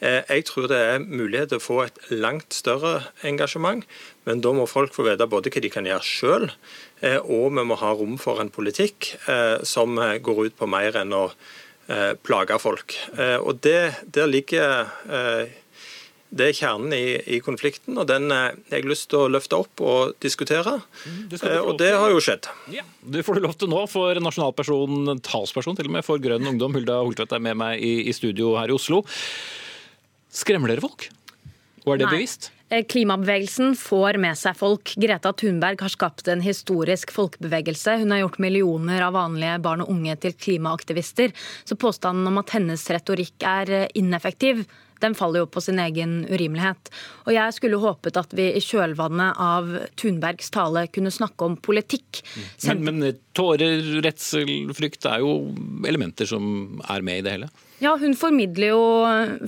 [0.05, 3.87] Eh, jeg tror det er mulighet til å få et langt større engasjement,
[4.29, 6.51] men da må folk få vite både hva de kan gjøre sjøl,
[7.05, 10.97] Eh, og vi må ha rom for en politikk eh, som går ut på mer
[11.03, 11.29] enn å
[12.25, 12.95] plage folk.
[13.45, 14.87] Og det, Der ligger
[16.33, 19.83] det er kjernen i, i, konflikten, og den har jeg lyst til å løfte opp
[19.85, 20.79] og diskutere.
[21.05, 22.49] Mm, det og det har jo skjedd.
[22.73, 26.49] Ja, Det får du lov til nå, for nasjonalperson, talsperson til og med, for Grønn
[26.55, 29.05] ungdom, Hulda Holtvedt er med meg i, i studio her i Oslo.
[30.35, 31.09] Skremmer dere folk?
[31.85, 32.19] Og er det Nei.
[32.19, 32.51] bevisst?
[32.73, 34.95] Eh, Klimabevegelsen får med seg folk.
[34.99, 37.99] Greta Thunberg har skapt en historisk folkebevegelse.
[38.01, 41.35] Hun har gjort millioner av vanlige barn og unge til klimaaktivister.
[41.69, 44.65] Så påstanden om at hennes retorikk er eh, ineffektiv,
[45.03, 46.89] den faller jo på sin egen urimelighet.
[47.27, 49.69] Og jeg skulle håpet at vi i kjølvannet av
[50.01, 52.23] Thunbergs tale kunne snakke om politikk.
[52.65, 55.37] Men, men tårer, redsel, frykt er jo
[55.85, 57.51] elementer som er med i det hele.
[57.85, 58.85] Ja, hun formidler jo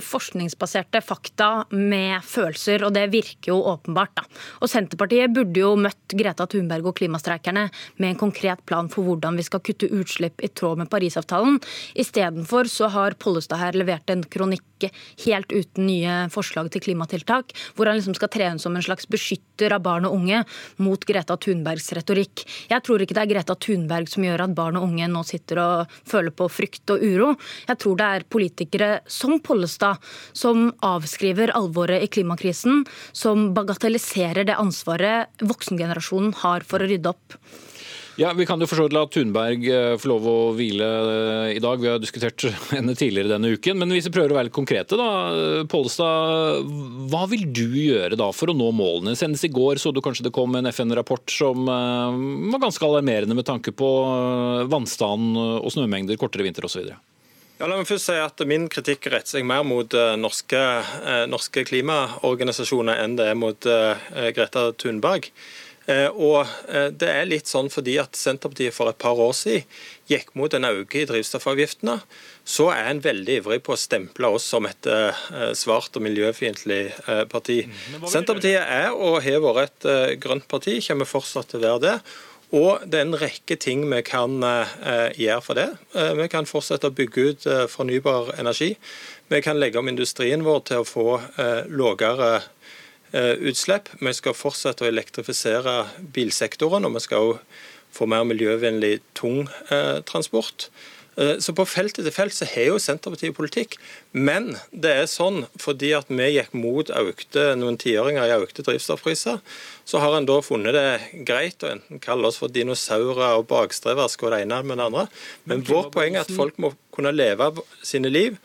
[0.03, 4.13] forskningsbaserte fakta med følelser, og det virker jo åpenbart.
[4.19, 4.25] da.
[4.61, 7.63] Og Senterpartiet burde jo møtt Greta Thunberg og klimastreikerne
[7.97, 11.57] med en konkret plan for hvordan vi skal kutte utslipp i tråd med Parisavtalen.
[11.97, 14.76] Istedenfor så har Pollestad her levert en kronikk
[15.25, 19.07] helt uten nye forslag til klimatiltak, hvor han liksom skal tre inn som en slags
[19.09, 20.43] beskytter av barn og unge
[20.83, 22.45] mot Greta Thunbergs retorikk.
[22.69, 25.61] Jeg tror ikke det er Greta Thunberg som gjør at barn og unge nå sitter
[25.63, 27.33] og føler på frykt og uro.
[27.67, 30.03] Jeg tror det er politikere som Pollestad
[30.37, 32.83] som avskriver alvoret i klimakrisen,
[33.15, 37.39] som bagatelliserer det ansvaret voksengenerasjonen har for å rydde opp.
[38.17, 41.61] Ja, Vi kan jo for så la Thunberg eh, få lov å hvile eh, i
[41.61, 41.77] dag.
[41.77, 43.77] Vi har diskutert henne tidligere denne uken.
[43.77, 45.09] Men hvis vi prøver å være litt konkrete, da.
[45.69, 46.65] Pollestad,
[47.11, 49.13] hva vil du gjøre da for å nå målene?
[49.17, 52.17] Senest i går så du kanskje det kom en FN-rapport som eh,
[52.55, 53.91] var ganske alarmerende med tanke på
[54.71, 56.89] vannstand og snømengder, kortere vinter osv.
[57.57, 60.59] Ja, la meg først si at Min kritikk retter seg mer mot norske,
[61.29, 63.69] norske klimaorganisasjoner enn det er mot
[64.33, 65.29] Greta Thunberg.
[65.87, 66.47] Og
[66.99, 69.63] Det er litt sånn fordi at Senterpartiet for et par år siden
[70.11, 71.97] gikk mot en økning i drivstoffavgiftene.
[72.47, 74.87] Så er en veldig ivrig på å stemple oss som et
[75.55, 76.81] svart og miljøfiendtlig
[77.31, 77.61] parti.
[78.07, 81.95] Senterpartiet er og har vært et grønt parti, kommer fortsatt til å være det.
[82.55, 85.67] Og det er en rekke ting vi kan gjøre for det.
[85.91, 88.69] Vi kan fortsette å bygge ut fornybar energi.
[89.27, 91.07] Vi kan legge om industrien vår til å få
[91.67, 92.37] lavere
[93.13, 93.89] utslipp.
[94.01, 95.79] Vi skal fortsette å elektrifisere
[96.15, 97.41] bilsektoren, og vi skal òg
[97.95, 100.69] få mer miljøvennlig tungtransport.
[101.41, 103.79] Så på felt etter felt så har jo Senterpartiet politikk.
[104.13, 109.39] Men det er sånn fordi at vi gikk mot økte, noen tiåringer i økte drivstoffpriser,
[109.81, 114.27] så har en da funnet det greit å enten kalle oss for dinosaurer og bakstreverske
[114.27, 115.07] og det ene med det andre.
[115.49, 117.49] Men vårt poeng er at folk må kunne leve
[117.81, 118.37] sine liv.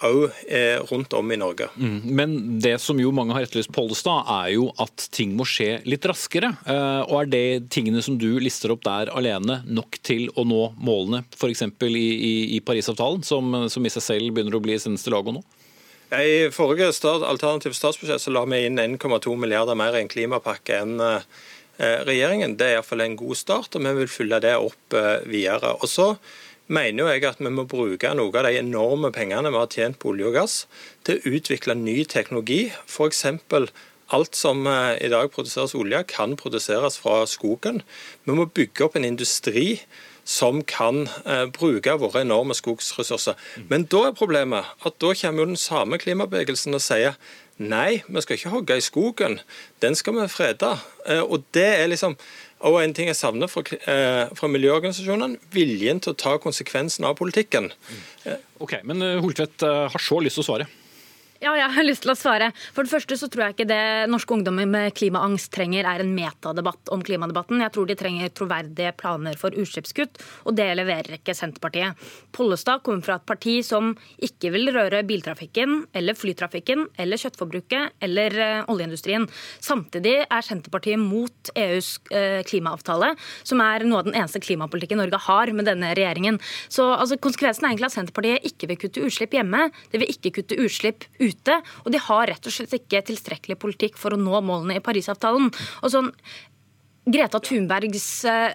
[0.00, 1.68] Eh, òg rundt om i Norge.
[1.76, 2.00] Mm.
[2.04, 6.06] Men det som jo mange har etterlyst Pollestad, er jo at ting må skje litt
[6.08, 6.54] raskere.
[7.10, 11.24] Og er det tingene som du lister opp der alene nok til å nå målene,
[11.36, 11.66] f.eks.
[11.68, 15.44] I, i, i Parisavtalen, som, som, i seg selv begynner å bli seneste lago nå?
[16.10, 20.80] I forrige stat, alternativ statsbudsjett så la vi inn 1,2 milliarder mer i en klimapakke
[20.80, 20.96] enn
[21.78, 22.56] regjeringen.
[22.58, 24.96] Det er iallfall en god start, og vi vil fylle det opp
[25.28, 25.76] videre.
[25.78, 26.14] Og så
[26.70, 30.12] mener jeg at vi må bruke noe av de enorme pengene vi har tjent på
[30.14, 30.58] olje og gass,
[31.06, 32.68] til å utvikle ny teknologi.
[32.86, 33.24] F.eks.
[34.10, 37.82] alt som i dag produseres olje, kan produseres fra skogen.
[38.24, 39.80] Vi må bygge opp en industri
[40.30, 43.38] som kan eh, bruke våre enorme skogsressurser.
[43.70, 47.16] Men da er problemet at da kommer jo den samme klimabevegelsen og sier
[47.60, 49.40] nei, vi skal ikke hogge i skogen,
[49.84, 50.76] den skal vi frede.
[51.06, 52.16] Eh, og det er liksom
[52.66, 57.16] og en ting jeg savner fra, eh, fra miljøorganisasjonene, viljen til å ta konsekvensen av
[57.20, 57.70] politikken.
[58.60, 60.66] Ok, Men Holtvedt har så lyst til å svare.
[61.40, 62.50] Ja, jeg har lyst til å svare.
[62.76, 66.10] For det første så tror jeg ikke det norske ungdommer med klimaangst trenger er en
[66.12, 67.62] metadebatt om klimadebatten.
[67.64, 71.96] Jeg tror de trenger troverdige planer for utslippskutt, og det leverer ikke Senterpartiet.
[72.36, 78.36] Pollestad kommer fra et parti som ikke vil røre biltrafikken eller flytrafikken eller kjøttforbruket eller
[78.36, 79.24] uh, oljeindustrien.
[79.64, 83.14] Samtidig er Senterpartiet mot EUs uh, klimaavtale,
[83.48, 86.36] som er noe av den eneste klimapolitikken Norge har med denne regjeringen.
[86.68, 89.70] Så altså, Konsekvensen er egentlig at Senterpartiet ikke vil kutte utslipp hjemme.
[89.88, 91.60] Det vil ikke kutte utslipp ute ute.
[91.86, 95.50] Og de har rett og slett ikke tilstrekkelig politikk for å nå målene i Parisavtalen.
[95.80, 96.12] Og sånn,
[97.10, 98.04] Greta Thunbergs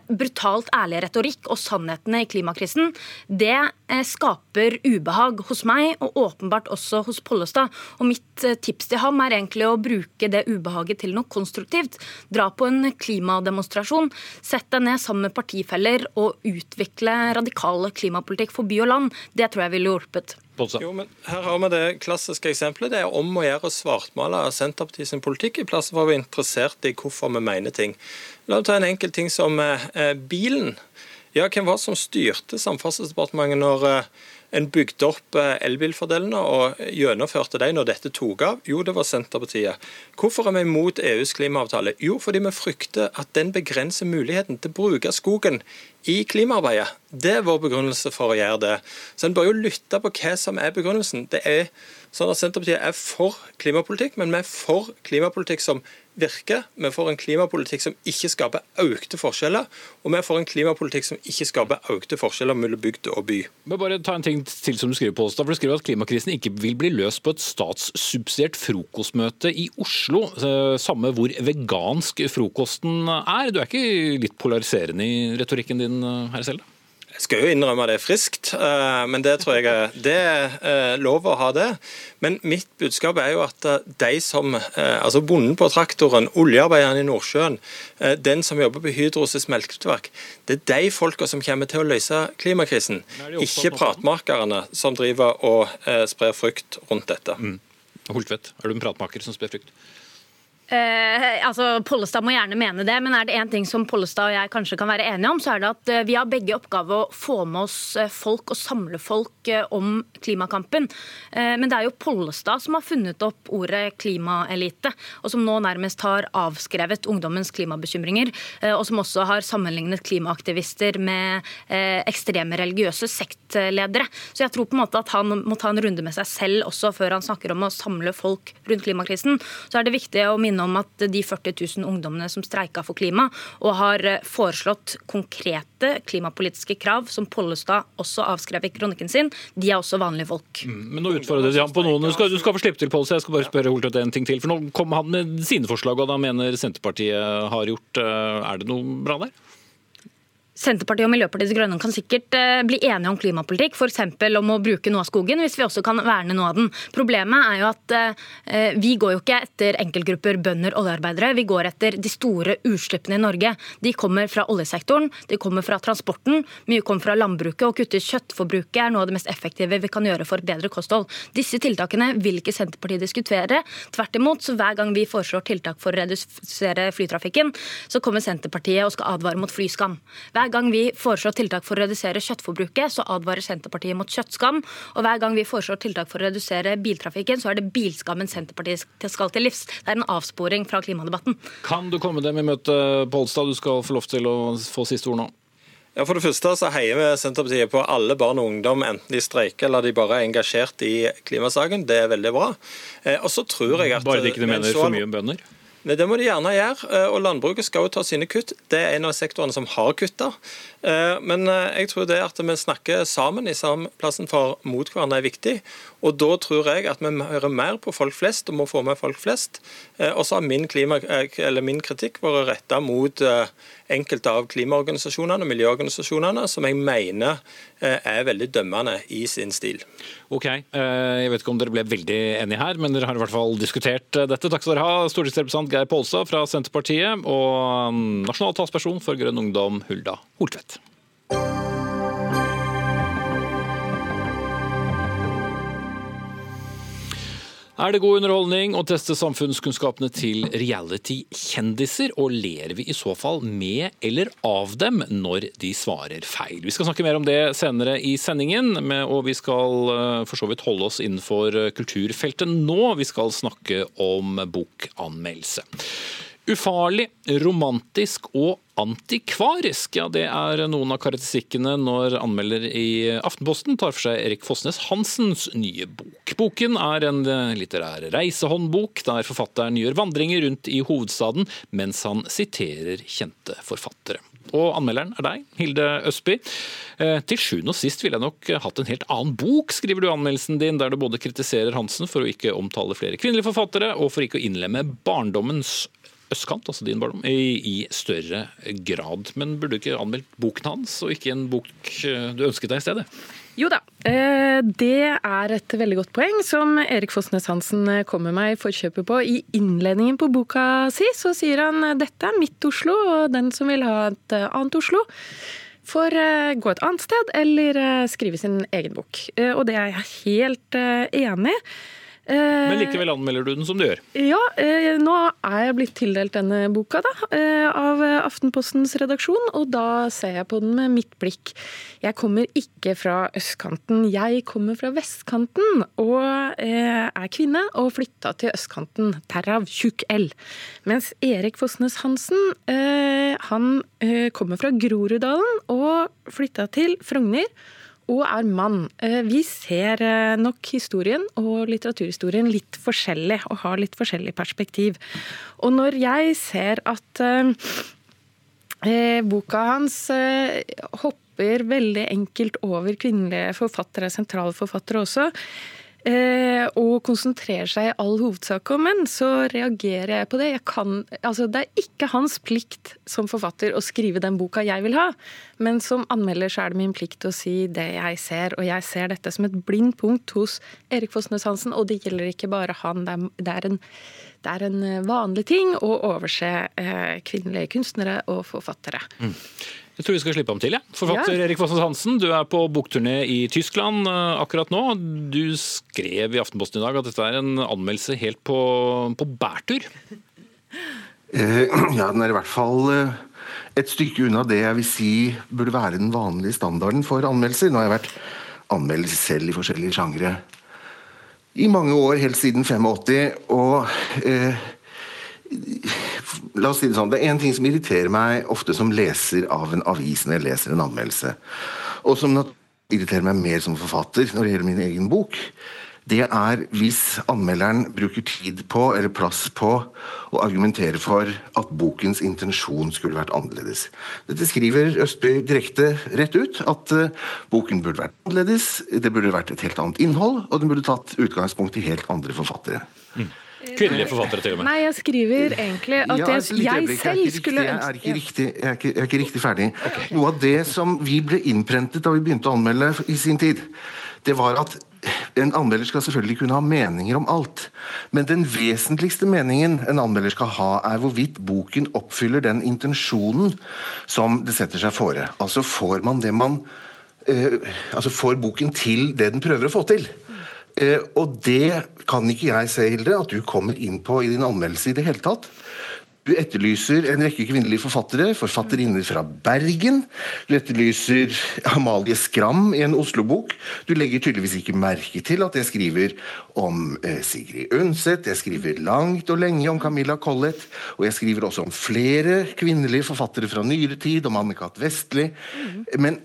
[0.05, 2.91] brutalt ærlige retorikk og sannhetene i klimakrisen,
[3.25, 3.57] det
[4.05, 7.73] skaper ubehag hos meg, og åpenbart også hos Pollestad.
[7.97, 11.97] Og mitt tips til ham er egentlig å bruke det ubehaget til noe konstruktivt.
[12.29, 14.13] Dra på en klimademonstrasjon,
[14.45, 19.21] sett deg ned sammen med partifeller og utvikle radikal klimapolitikk for by og land.
[19.33, 20.37] Det tror jeg ville hjulpet.
[20.57, 22.93] Jo, men Her har vi det klassiske eksempelet.
[22.93, 26.21] Det er om å gjøre å svartmale Senterpartiet sin politikk, i plass for å være
[26.21, 27.95] interessert i hvorfor vi mener ting.
[28.47, 30.75] La oss ta en enkel ting som eh, bilen.
[31.35, 34.11] Ja, hvem var det som styrte Samferdselsdepartementet når eh,
[34.55, 38.61] en bygde opp eh, elbilfordelene og gjennomførte dem når dette tok av?
[38.69, 39.81] Jo, det var Senterpartiet.
[40.19, 41.95] Hvorfor er vi imot EUs klimaavtale?
[42.03, 45.61] Jo, fordi vi frykter at den begrenser muligheten til å bruke skogen
[46.09, 46.87] i klimaarbeidet.
[47.09, 48.73] Det er vår begrunnelse for å gjøre det.
[49.15, 51.27] Så En bør jo lytte på hva som er begrunnelsen.
[51.31, 51.69] Det er
[52.15, 55.83] sånn at Senterpartiet er for klimapolitikk, men vi er for klimapolitikk som
[56.19, 56.65] virker.
[56.75, 59.67] Vi får en klimapolitikk som ikke skaper økte forskjeller,
[60.03, 63.39] og vi får en klimapolitikk som ikke skaper økte forskjeller mellom bygd og by.
[63.69, 65.79] Men bare ta en ting til som Du skriver på, oss da, for du skriver
[65.79, 70.27] at klimakrisen ikke vil bli løst på et statssubsidiert frokostmøte i Oslo.
[70.35, 73.51] Eh, samme hvor vegansk frokosten er.
[73.51, 76.74] Du er ikke litt polariserende i retorikken din, her herr Selde?
[77.15, 81.23] Jeg skal jo innrømme det friskt, eh, men det tror jeg det er eh, lov
[81.29, 81.67] å ha det.
[82.19, 87.05] Men mitt budskap er jo at eh, de som Altså bonden på traktoren, oljearbeideren i
[87.07, 87.57] Nordsjøen,
[88.23, 90.09] den som jobber på Hydros smelteverk,
[90.47, 93.03] det er de folka som kommer til å løse klimakrisen.
[93.43, 95.71] Ikke pratmakerne som driver og
[96.09, 97.37] sprer frykt rundt dette.
[97.39, 97.57] Mm.
[98.11, 99.71] Holtvedt, er du en pratmaker som sprer frykt?
[100.65, 104.33] Eh, altså, Pollestad må gjerne mene det, men er det én ting som Pollestad og
[104.33, 106.97] jeg kanskje kan være enige om, så er det at eh, vi har begge oppgave
[107.03, 110.87] å få med oss eh, folk og samle folk eh, om klimakampen.
[111.29, 114.89] Eh, men det er jo Pollestad som har funnet opp ordet klimaelite,
[115.21, 120.97] og som nå nærmest har avskrevet ungdommens klimabekymringer, eh, og som også har sammenlignet klimaaktivister
[121.01, 124.05] med ekstreme religiøse sektledere.
[124.33, 126.69] Så jeg tror på en måte at han må ta en runde med seg selv
[126.69, 129.39] også før han snakker om å samle folk rundt klimakrisen.
[129.69, 132.83] Så er det viktig å minne minne om at de 40 000 ungdommene som streika
[132.83, 133.27] for klima,
[133.61, 139.71] og har eh, foreslått konkrete klimapolitiske krav, som Pollestad også avskrev i kronikken sin, de
[139.71, 140.65] er også vanlige folk.
[140.65, 142.07] Mm, men nå utfordrer han på noen.
[142.07, 143.19] Du skal, du skal få slippe til, Pollestad.
[143.19, 144.41] Jeg skal bare spørre Holtvedt en ting til.
[144.43, 148.61] For nå kom han med sine forslag, og da mener Senterpartiet har gjort eh, Er
[148.61, 149.33] det noe bra der?
[150.55, 153.99] Senterpartiet og Miljøpartiet De Grønne kan sikkert eh, bli enige om klimapolitikk, f.eks.
[154.39, 156.69] om å bruke noe av skogen, hvis vi også kan verne noe av den.
[156.95, 161.33] Problemet er jo at eh, vi går jo ikke etter enkeltgrupper bønder, oljearbeidere.
[161.35, 163.51] Vi går etter de store utslippene i Norge.
[163.83, 167.67] De kommer fra oljesektoren, de kommer fra transporten, mye kommer fra landbruket.
[167.67, 171.11] Å kutte kjøttforbruket er noe av det mest effektive vi kan gjøre for bedre kosthold.
[171.35, 173.59] Disse tiltakene vil ikke Senterpartiet diskutere.
[173.91, 177.51] Tvert imot, så hver gang vi foreslår tiltak for å redusere flytrafikken,
[177.91, 179.99] så kommer Senterpartiet og skal advare mot flyskam.
[180.31, 184.61] Hver hver gang vi foreslår tiltak for å redusere kjøttforbruket, så advarer Senterpartiet mot kjøttskam.
[184.93, 188.85] Og hver gang vi foreslår tiltak for å redusere biltrafikken, så er det bilskammen Senterpartiet
[189.09, 189.63] skal til livs.
[189.65, 191.39] Det er en avsporing fra klimadebatten.
[191.65, 192.75] Kan du komme dem i møte,
[193.09, 193.49] Polstad?
[193.49, 195.27] Du skal få lov til å få siste ord nå.
[195.95, 199.23] Ja, For det første så heier vi Senterpartiet på alle barn og ungdom, enten de
[199.23, 201.87] streiker eller de bare er engasjert i klimasaken.
[201.89, 202.53] Det er veldig bra.
[203.01, 204.05] Eh, og så tror jeg at...
[204.05, 205.41] Bare de ikke mener for mye om bønder?
[205.85, 206.87] Nei, Det må de gjerne gjøre.
[206.89, 208.55] Eh, og Landbruket skal jo ta sine kutt.
[208.73, 210.31] Det er en av sektorene som har kutta.
[210.81, 214.89] Eh, men eh, jeg tror det at vi snakker sammen i samme plassen for mot
[214.89, 215.59] hverandre er viktig.
[216.05, 218.99] Og da tror jeg at vi hører mer på folk flest og må få med
[218.99, 219.61] folk flest.
[220.13, 220.99] Og så har min, klima,
[221.65, 223.23] min kritikk vært retta mot
[223.91, 227.41] enkelte av klimaorganisasjonene og miljøorganisasjonene, som jeg mener
[227.81, 229.81] er veldig dømmende i sin stil.
[230.33, 233.33] Ok, Jeg vet ikke om dere ble veldig enige her, men dere har i hvert
[233.33, 234.49] fall diskutert dette.
[234.49, 239.41] Takk skal dere ha, stortingsrepresentant Geir Polstad fra Senterpartiet og mm, nasjonal talsperson for Grønn
[239.41, 240.79] Ungdom, Hulda Holtvedt.
[247.75, 253.41] Er det god underholdning å teste samfunnskunnskapene til reality-kjendiser, og ler vi i så fall
[253.43, 256.61] med eller av dem når de svarer feil?
[256.63, 260.47] Vi skal snakke mer om det senere i sendingen, og vi skal eh, for så
[260.47, 262.93] vidt holde oss innenfor kulturfeltet nå.
[262.95, 265.67] Vi skal snakke om bokanmeldelse.
[266.45, 267.07] Ufarlig,
[267.41, 269.95] romantisk og antikvarisk.
[269.97, 274.77] Ja, det er noen av karakteristikkene når anmelder i Aftenposten tar for seg Erik Fossnes
[274.91, 276.35] Hansens nye bok.
[276.37, 277.23] Boken er en
[277.57, 284.21] litterær reisehåndbok der forfatteren gjør vandringer rundt i hovedstaden mens han siterer kjente forfattere.
[284.53, 286.37] Og anmelderen er deg, Hilde Østby.
[287.01, 290.11] Eh, til sjuende og sist ville jeg nok hatt en helt annen bok, skriver du
[290.11, 293.95] i anmeldelsen din, der du både kritiserer Hansen for å ikke omtale flere kvinnelige forfattere,
[293.97, 295.87] og for ikke å innlemme barndommens
[296.33, 298.45] østkant, altså din barndom, i, i, større
[298.87, 299.31] grad.
[299.39, 301.69] Men burde du ikke anmeldt boken hans, og ikke en bok
[302.07, 303.05] eh, du ønsket deg i stedet?
[303.55, 308.35] Jo da, eh, det er et veldig godt poeng som Erik Fossnes Hansen eh, kommer
[308.35, 309.19] meg i forkjøpet på.
[309.21, 313.71] I innledningen på boka si så sier han dette er mitt Oslo, og den som
[313.71, 315.05] vil ha et annet Oslo
[315.85, 316.15] får
[316.57, 317.77] gå et annet sted eller
[318.09, 319.19] skrive sin egen bok.
[319.53, 320.77] Og det er jeg helt
[321.13, 321.59] enig i.
[322.25, 323.99] Eh, Men likevel anmelder du den som du gjør.
[324.17, 325.13] Ja, eh, nå
[325.45, 330.47] er jeg blitt tildelt denne boka da, eh, av Aftenpostens redaksjon, og da ser jeg
[330.49, 331.53] på den med mitt blikk.
[332.01, 338.51] Jeg kommer ikke fra østkanten, jeg kommer fra vestkanten, og er kvinne og flytta til
[338.55, 340.29] østkanten, derav tjukk L.
[340.85, 342.53] Mens Erik Fosnes Hansen,
[343.49, 343.83] han
[344.33, 347.45] kommer fra Groruddalen og flytta til Frogner
[348.11, 348.89] og er mann.
[349.01, 354.99] Eh, Vi ser eh, nok historien og litteraturhistorien litt forskjellig, og har litt forskjellig perspektiv.
[355.65, 357.53] Og når jeg ser at eh,
[359.25, 359.97] boka hans
[361.01, 365.31] hopper veldig enkelt over kvinnelige forfattere, sentrale forfattere også,
[366.05, 370.49] og konsentrerer seg i all hovedsak om menn, så reagerer jeg på det.
[370.51, 374.85] Jeg kan, altså, det er ikke hans plikt som forfatter å skrive den boka jeg
[374.85, 375.07] vil ha,
[375.57, 378.85] men som anmelder så er det min plikt å si det jeg ser, og jeg
[378.85, 380.59] ser dette som et blindt punkt hos
[380.93, 383.05] Erik Fossnes Hansen, og det gjelder ikke bare han.
[383.07, 383.79] Det er, det er, en,
[384.45, 389.01] det er en vanlig ting å overse eh, kvinnelige kunstnere og forfattere.
[389.95, 390.75] Jeg tror vi skal slippe ham til.
[390.75, 390.81] Ja.
[390.95, 391.45] Forfatter Ja.
[391.45, 394.81] Erik Fossnes Hansen, du er på bokturné i Tyskland eh, akkurat nå.
[395.31, 398.57] Du skrev i Aftenposten i dag at dette er en anmeldelse helt på,
[399.15, 399.87] på bærtur.
[401.31, 401.63] Eh,
[401.97, 403.15] Ja, den er i hvert fall eh,
[403.79, 405.13] et stykke unna det jeg vil si
[405.47, 407.71] burde være den vanlige standarden for anmeldelser.
[407.71, 408.11] Nå har jeg vært
[408.75, 410.35] anmelder selv i forskjellige sjangre
[411.55, 413.37] i mange år, helt siden 85.
[413.55, 413.87] Og
[414.27, 414.65] eh,
[416.55, 419.47] la oss si det sånn, det er én ting som irriterer meg ofte som leser
[419.53, 421.33] av en avis når jeg leser en anmeldelse,
[422.05, 422.37] og som
[422.93, 425.39] irriterer meg mer som forfatter når det gjelder min egen bok.
[426.05, 429.71] Det er hvis anmelderen bruker tid på, eller plass på,
[430.29, 433.87] å argumentere for at bokens intensjon skulle vært annerledes.
[434.29, 439.55] Dette skriver Østby direkte rett ut, at eh, boken burde vært annerledes, det burde vært
[439.55, 442.85] et helt annet innhold, og den burde tatt utgangspunkt i helt andre forfattere.
[443.73, 444.69] Kvinnelige forfattere, til og med.
[444.69, 447.89] Nei, jeg skriver egentlig at Ja, jeg, et jeg selv jeg er skulle ønske Jeg
[447.89, 449.69] er ikke riktig, jeg er ikke, jeg er ikke riktig ferdig.
[450.15, 453.63] Noe av det som vi ble innprentet da vi begynte å anmelde i sin tid,
[454.25, 454.77] det var at
[455.37, 457.67] en anmelder skal selvfølgelig kunne ha meninger om alt.
[458.15, 463.53] Men den vesentligste meningen en anmelder skal ha, er hvorvidt boken oppfyller den intensjonen
[464.07, 465.29] som det setter seg fore.
[465.43, 466.61] Altså får man det man
[467.27, 467.59] eh,
[467.93, 470.07] Altså får boken til det den prøver å få til.
[470.75, 474.43] Eh, og det kan ikke jeg se, Hilde, at du kommer inn på i din
[474.43, 475.47] anmeldelse i det hele tatt.
[476.25, 479.99] Du etterlyser en rekke kvinnelige forfattere, forfatterinner fra Bergen.
[480.49, 481.29] Du etterlyser
[481.75, 483.53] Amalie Skram i en Oslo-bok.
[483.85, 486.15] Du legger tydeligvis ikke merke til at jeg skriver
[486.57, 490.65] om eh, Sigrid Undset, jeg skriver langt og lenge om Camilla Collett,
[490.97, 494.81] og jeg skriver også om flere kvinnelige forfattere fra nyere tid, om Anne-Kat.
[494.81, 495.29] Vestli.
[496.01, 496.23] Men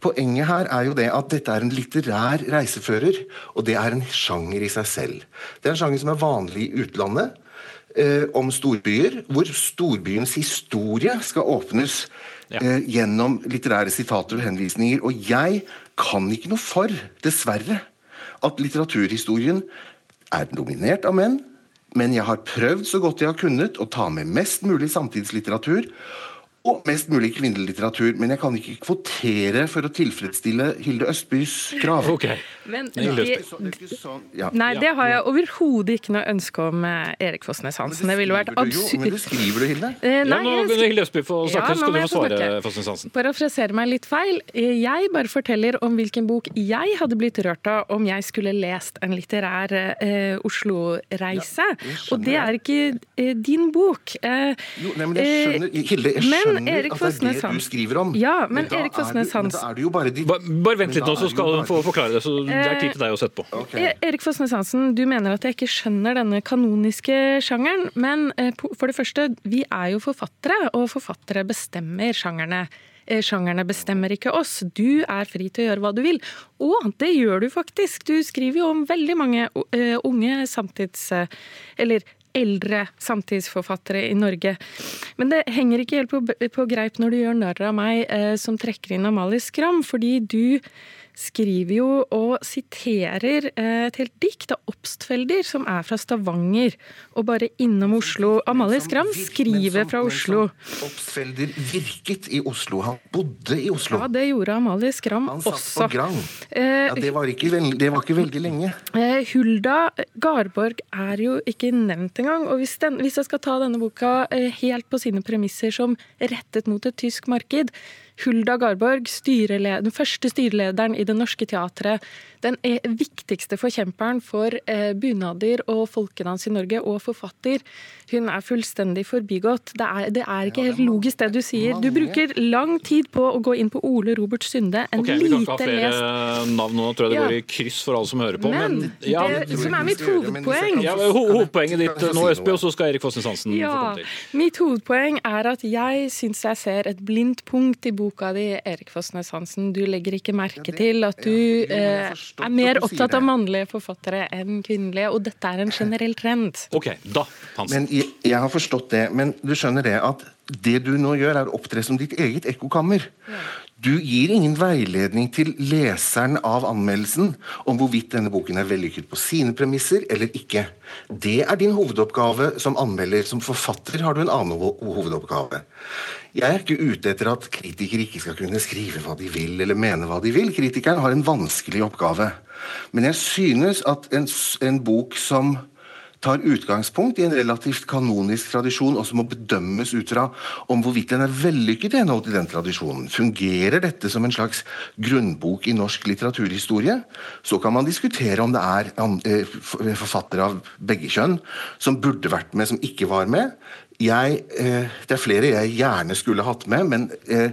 [0.00, 3.16] Poenget her er jo det at dette er en litterær reisefører,
[3.58, 5.26] og det er en sjanger i seg selv.
[5.58, 7.34] Det er en sjanger som er vanlig i utlandet,
[7.96, 12.06] eh, om storbyer, hvor storbyens historie skal åpnes
[12.50, 12.62] Ja.
[12.62, 15.02] eh, gjennom litterære sitater og henvisninger.
[15.04, 15.64] Og jeg
[15.98, 16.88] kan ikke noe for,
[17.22, 17.80] dessverre,
[18.42, 19.62] at litteraturhistorien
[20.32, 21.40] er dominert av menn,
[21.96, 25.88] men jeg har prøvd så godt jeg har kunnet å ta med mest mulig samtidslitteratur
[26.68, 31.54] og mest mulig kvinnelig litteratur, men jeg kan ikke kvotere for å tilfredsstille Hilde Østbys
[31.82, 32.08] krav.
[32.14, 32.36] Okay.
[32.68, 34.50] Men Det er det, Så det ikke sånn- ja.
[34.52, 38.06] nei, det har jeg overhodet ikke noe ønske om eh, Erik Fossnes Hansen.
[38.12, 39.94] Det ville vært jo, Men det skriver du, Hilde.
[40.02, 42.62] Eh, Ja, nå Hilde Østby få snakke, Ja, skal du få svare.
[42.62, 43.10] Fossnes Hansen.
[43.14, 44.40] Parafrasere meg litt feil.
[44.54, 48.98] Jeg bare forteller om hvilken bok jeg hadde blitt rørt av om jeg skulle lest
[49.02, 51.64] en litterær eh, Oslo-reise.
[51.78, 52.78] Ja, og det er ikke
[53.16, 54.14] eh, din bok.
[54.22, 57.52] Eh, Jo, nei, men jeg skjønner, Hilde, jeg men skjønner Erik at det er det
[57.54, 58.12] du skriver om.
[58.18, 60.94] Ja, men men Erik Fosnes Hansen- Da er det jo bare de Ba- Bare vent
[60.98, 61.66] litt nå, så skal hun bare...
[61.70, 62.22] få forklare det.
[62.22, 63.46] så Det er tid til deg å sette på.
[63.62, 63.74] Ok.
[63.78, 67.88] E- Erik Fosnes Hansen, du mener at jeg ikke skjønner denne kanoniske sjangeren.
[67.94, 72.66] Men eh, for det første, vi er jo forfattere, og forfattere bestemmer sjangerne.
[73.08, 74.58] Eh, Sjangerne bestemmer ikke oss.
[74.76, 76.18] Du er fri til å gjøre hva du vil.
[76.60, 78.04] Og det gjør du faktisk.
[78.04, 81.06] Du skriver jo om veldig mange eh, unge samtids...
[81.16, 81.24] eh,
[81.80, 82.04] Eller
[82.36, 84.56] eldre samtidsforfattere i Norge.
[85.16, 88.34] Men det henger ikke helt på, på greip når du gjør narr av meg eh,
[88.40, 90.58] som trekker inn Amalie Skram, fordi du
[91.18, 96.76] skriver jo og siterer eh, et helt dikt av Obstfelder, som er fra Stavanger,
[97.18, 98.36] og bare innom Oslo.
[98.48, 100.44] Amalie Skram skriver fra Oslo.
[100.86, 102.82] Obstfelder virket i Oslo.
[102.86, 103.98] Han bodde i Oslo.
[104.04, 105.54] Ja, det gjorde Amalie Skram også.
[105.56, 106.22] Han satt på Grand.
[106.50, 108.72] Eh, Ja, det, var ikke det var ikke veldig lenge.
[108.96, 109.90] Eh, Hulda
[110.22, 112.46] Garborg er jo ikke nevnt engang.
[112.48, 114.28] Og hvis, den, hvis jeg skal ta denne boka
[114.62, 117.74] helt på sine premisser som rettet mot et tysk marked
[118.24, 122.02] Hulda Garborg, den første styrelederen i Det Norske Teatret,
[122.42, 127.62] den er viktigste forkjemperen for eh, bunader og folkedans i Norge, og forfatter,
[128.12, 129.72] hun er fullstendig forbigått.
[129.78, 131.74] Det er, det er ikke helt logisk det du sier.
[131.82, 135.28] Du bruker lang tid på å gå inn på Ole Robert Sunde, en Ok, Vi
[135.28, 137.26] kan ikke ha flere lest navn nå, tror jeg det Ja.
[137.26, 138.52] går i kryss for alle som hører på.
[138.54, 142.72] Men ja, det som er mitt hovedpoeng ja, ho Hovedpoenget ditt nå, Østby, og så
[142.72, 144.06] skal Erik Fossnes Hansen få komme til.
[144.38, 148.90] mitt hovedpoeng er at jeg syns jeg ser et blindt punkt i boka di, Erik
[148.92, 149.72] Fossnes Hansen.
[149.72, 153.14] Du legger ikke merke til at du jo, jeg eh, forstått er mer du opptatt
[153.18, 156.64] av mannlige forfattere enn kvinnelige, og dette er en generell trend.
[156.78, 157.24] Ok, da,
[157.56, 157.74] Hansen.
[157.74, 161.42] Men jeg, jeg har forstått det, men du skjønner det at det du nå gjør,
[161.42, 163.04] er å opptre som ditt eget ekkokammer.
[163.78, 167.28] Du gir ingen veiledning til leseren av anmeldelsen
[167.70, 170.64] om hvorvidt denne boken er vellykket på sine premisser eller ikke.
[171.06, 173.22] Det er din hovedoppgave som anmelder.
[173.28, 175.62] Som forfatter har du en annen hovedoppgave.
[176.38, 179.74] Jeg er ikke ute etter at kritikere ikke skal kunne skrive hva de vil, eller
[179.74, 180.52] mene hva de vil.
[180.54, 182.28] Kritikeren har en vanskelig oppgave.
[182.94, 184.28] Men jeg synes at en,
[184.62, 185.56] en bok som
[186.22, 190.28] tar utgangspunkt i en relativt kanonisk tradisjon, og som må bedømmes ut fra
[190.70, 193.06] om hvorvidt den er vellykket i henhold til den tradisjonen.
[193.10, 194.64] Fungerer dette som en slags
[194.98, 197.00] grunnbok i norsk litteraturhistorie?
[197.46, 199.58] Så kan man diskutere om det er eh,
[199.98, 201.38] forfattere av begge kjønn
[201.78, 203.54] som burde vært med, som ikke var med.
[203.98, 207.50] Jeg, eh, det er flere jeg gjerne skulle hatt med, men eh,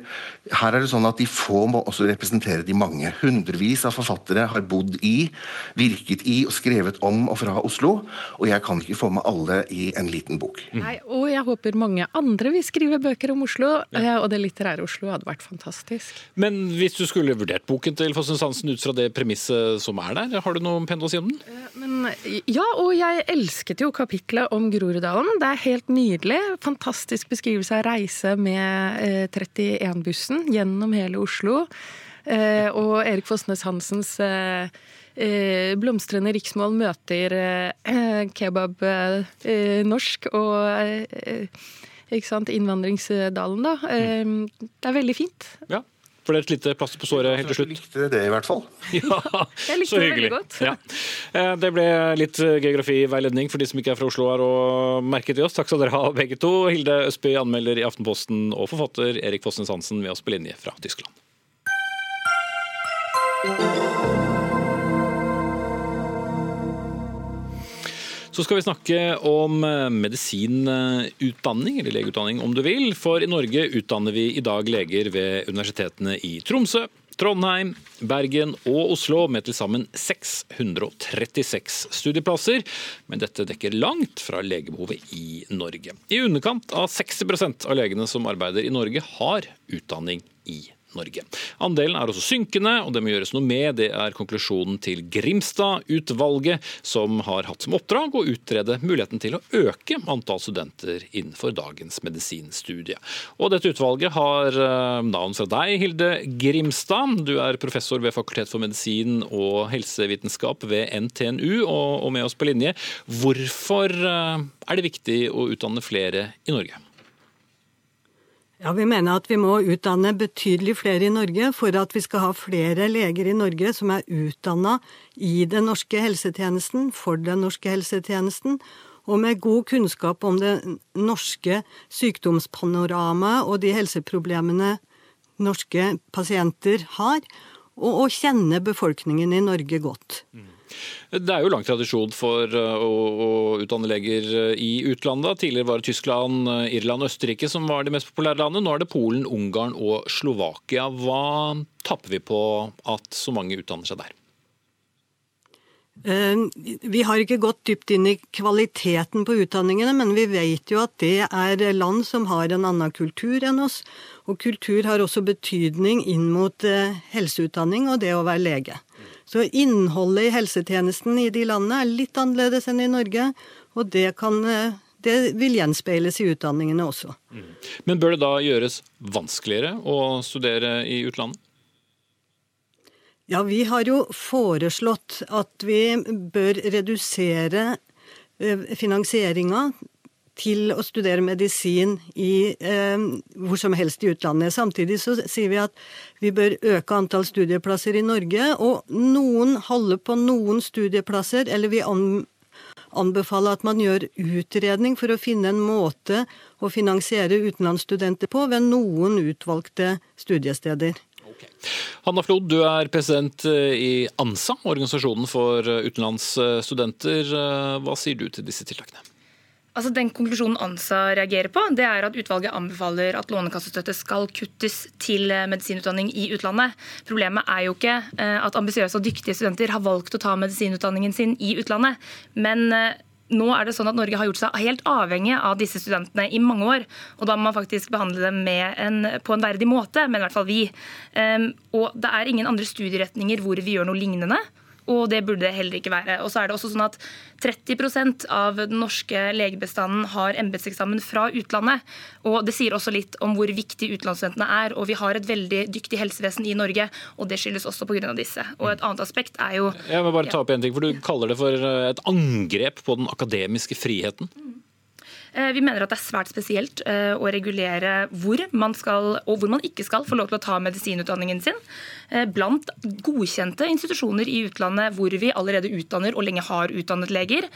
[0.53, 3.09] her er det sånn at De få må også representere de mange.
[3.21, 5.29] Hundrevis av forfattere har bodd i,
[5.77, 7.95] virket i og skrevet om og fra Oslo.
[8.37, 10.61] Og jeg kan ikke få med alle i en liten bok.
[10.73, 10.83] Mm.
[10.83, 13.71] Nei, Og jeg håper mange andre vil skrive bøker om Oslo.
[13.95, 14.01] Ja.
[14.01, 16.13] Eh, og det litterære Oslo hadde vært fantastisk.
[16.35, 20.13] Men hvis du skulle vurdert boken til Fossen Hansen ut fra det premisset som er
[20.19, 21.41] der, har du noe pent å si om den?
[21.49, 22.11] Eh, men,
[22.45, 25.39] ja, og jeg elsket jo kapitlet om Groruddalen.
[25.41, 26.41] Det er helt nydelig.
[26.65, 30.34] Fantastisk beskrivelse av reise med eh, 31-bussen.
[30.51, 31.65] Gjennom hele Oslo.
[32.25, 34.71] Eh, og Erik Fossnes Hansens eh,
[35.13, 41.05] eh, blomstrende riksmål møter eh, eh, kebab eh, norsk og
[42.15, 43.75] ikke sant, innvandringsdalen, da.
[43.81, 44.45] Mm.
[44.61, 45.47] det er veldig fint.
[45.71, 45.81] Ja.
[46.25, 47.69] For det er et lite plaster på såret helt til slutt.
[47.75, 48.63] Likte det i hvert fall.
[48.97, 49.19] Ja,
[49.69, 50.31] Jeg likte så hyggelig.
[50.31, 50.57] veldig godt.
[50.65, 50.73] Ja.
[51.37, 51.85] Eh, Det ble
[52.17, 55.53] litt eh, geografiveiledning for de som ikke er fra Oslo her og merket i oss.
[55.57, 56.53] Takk skal dere ha begge to.
[56.73, 60.73] Hilde Østby, anmelder i Aftenposten, og forfatter Erik Fossnes Hansen ved oss på linje fra
[60.81, 61.13] Tyskland.
[68.35, 72.89] Så skal vi snakke om eh, medisinutdanning, eller legeutdanning om du vil.
[72.99, 76.81] For i Norge utdanner vi i dag leger ved universitetene i Tromsø,
[77.15, 77.71] Trondheim,
[78.03, 82.67] Bergen og Oslo med til sammen 636 studieplasser.
[83.07, 85.95] Men dette dekker langt fra legebehovet i Norge.
[86.11, 90.74] I underkant av 60% av legene som arbeider i Norge, har utdanning i Norge.
[91.63, 93.77] Andelen er også synkende, og det må gjøres noe med.
[93.79, 99.43] Det er konklusjonen til Grimstad-utvalget, som har hatt som oppdrag å utrede muligheten til å
[99.55, 102.97] øke antall studenter innenfor dagens medisinstudie.
[103.39, 107.25] Og dette utvalget har eh, navn fra deg, Hilde Grimstad.
[107.27, 112.47] Du er professor ved Fakultet for medisin og helsevitenskap ved NTNU, og med oss på
[112.49, 112.75] linje.
[113.21, 116.84] Hvorfor eh, er det viktig å utdanne flere i Norge?
[118.63, 122.23] Ja, Vi mener at vi må utdanne betydelig flere i Norge for at vi skal
[122.23, 124.77] ha flere leger i Norge som er utdanna
[125.19, 128.61] i den norske helsetjenesten, for den norske helsetjenesten,
[129.05, 130.55] og med god kunnskap om det
[130.95, 134.77] norske sykdomspanoramaet og de helseproblemene
[135.37, 137.19] norske pasienter har,
[137.75, 140.23] og å kjenne befolkningen i Norge godt.
[141.11, 142.91] Det er jo lang tradisjon for uh, å,
[143.25, 143.29] å
[143.63, 145.43] utdanne leger uh, i utlandet.
[145.43, 148.65] Tidligere var det Tyskland, uh, Irland og Østerrike som var de mest populære landene.
[148.65, 150.89] Nå er det Polen, Ungarn og Slovakia.
[150.91, 151.55] Hva
[151.85, 152.43] tapper vi på
[152.95, 154.13] at så mange utdanner seg der?
[156.03, 156.35] Eh,
[156.81, 160.97] Vi har ikke gått dypt inn i kvaliteten på utdanningene, men vi vet jo at
[161.01, 163.81] det er land som har en annen kultur enn oss.
[164.27, 168.81] Og kultur har også betydning inn mot eh, helseutdanning og det å være lege.
[169.25, 173.31] Så innholdet i helsetjenesten i de landene er litt annerledes enn i Norge,
[173.75, 177.15] og det, kan, eh, det vil gjenspeiles i utdanningene også.
[177.89, 181.41] Men bør det da gjøres vanskeligere å studere i utlandet?
[183.25, 185.97] Ja, vi har jo foreslått at vi
[186.29, 187.79] bør redusere
[188.77, 189.71] finansieringa
[190.39, 192.97] til å studere medisin i, eh,
[193.35, 194.53] hvor som helst i utlandet.
[194.53, 195.71] Samtidig så sier vi at
[196.21, 201.81] vi bør øke antall studieplasser i Norge, og noen holder på noen studieplasser, eller vi
[201.81, 202.27] an,
[202.91, 206.25] anbefaler at man gjør utredning for å finne en måte
[206.59, 210.95] å finansiere utenlandsstudenter på ved noen utvalgte studiesteder.
[212.05, 217.33] Hanna Flod, du er president i ANSA, organisasjonen for utenlandsstudenter.
[217.83, 219.14] Hva sier du til disse tiltakene?
[219.75, 224.85] Altså Den konklusjonen ANSA reagerer på, det er at utvalget anbefaler at lånekassestøtte skal kuttes
[225.03, 226.77] til eh, medisinutdanning i utlandet.
[227.09, 231.15] Problemet er jo ikke eh, at ambisiøse og dyktige studenter har valgt å ta medisinutdanningen
[231.15, 231.99] sin i utlandet.
[232.39, 232.95] Men eh,
[233.35, 236.39] nå er det sånn at Norge har gjort seg helt avhengig av disse studentene i
[236.39, 236.89] mange år.
[237.19, 240.35] og Da må man faktisk behandle dem en, på en verdig måte, men i hvert
[240.35, 240.59] fall vi.
[241.17, 244.29] Um, og Det er ingen andre studieretninger hvor vi gjør noe lignende
[244.87, 246.19] og det burde det heller ikke være.
[246.23, 246.97] Og så er det også sånn at
[247.43, 251.81] 30% av den norske legebestanden har embetseksamen fra utlandet.
[252.23, 254.77] og Det sier også litt om hvor viktig utenlandsstudentene er.
[254.77, 258.13] og Vi har et veldig dyktig helsevesen i Norge, og det skyldes også pga.
[258.15, 258.43] disse.
[258.59, 260.93] Og Et annet aspekt er jo Jeg vil bare ta opp en ting, for Du
[261.01, 261.51] kaller det for
[261.89, 264.29] et angrep på den akademiske friheten.
[265.35, 269.41] Eh, vi mener at det er svært spesielt eh, å regulere hvor man skal og
[269.41, 271.59] hvor man ikke skal få lov til å ta medisinutdanningen sin.
[272.09, 272.71] Eh, blant
[273.03, 277.47] godkjente institusjoner i utlandet hvor vi allerede utdanner og lenge har utdannet leger.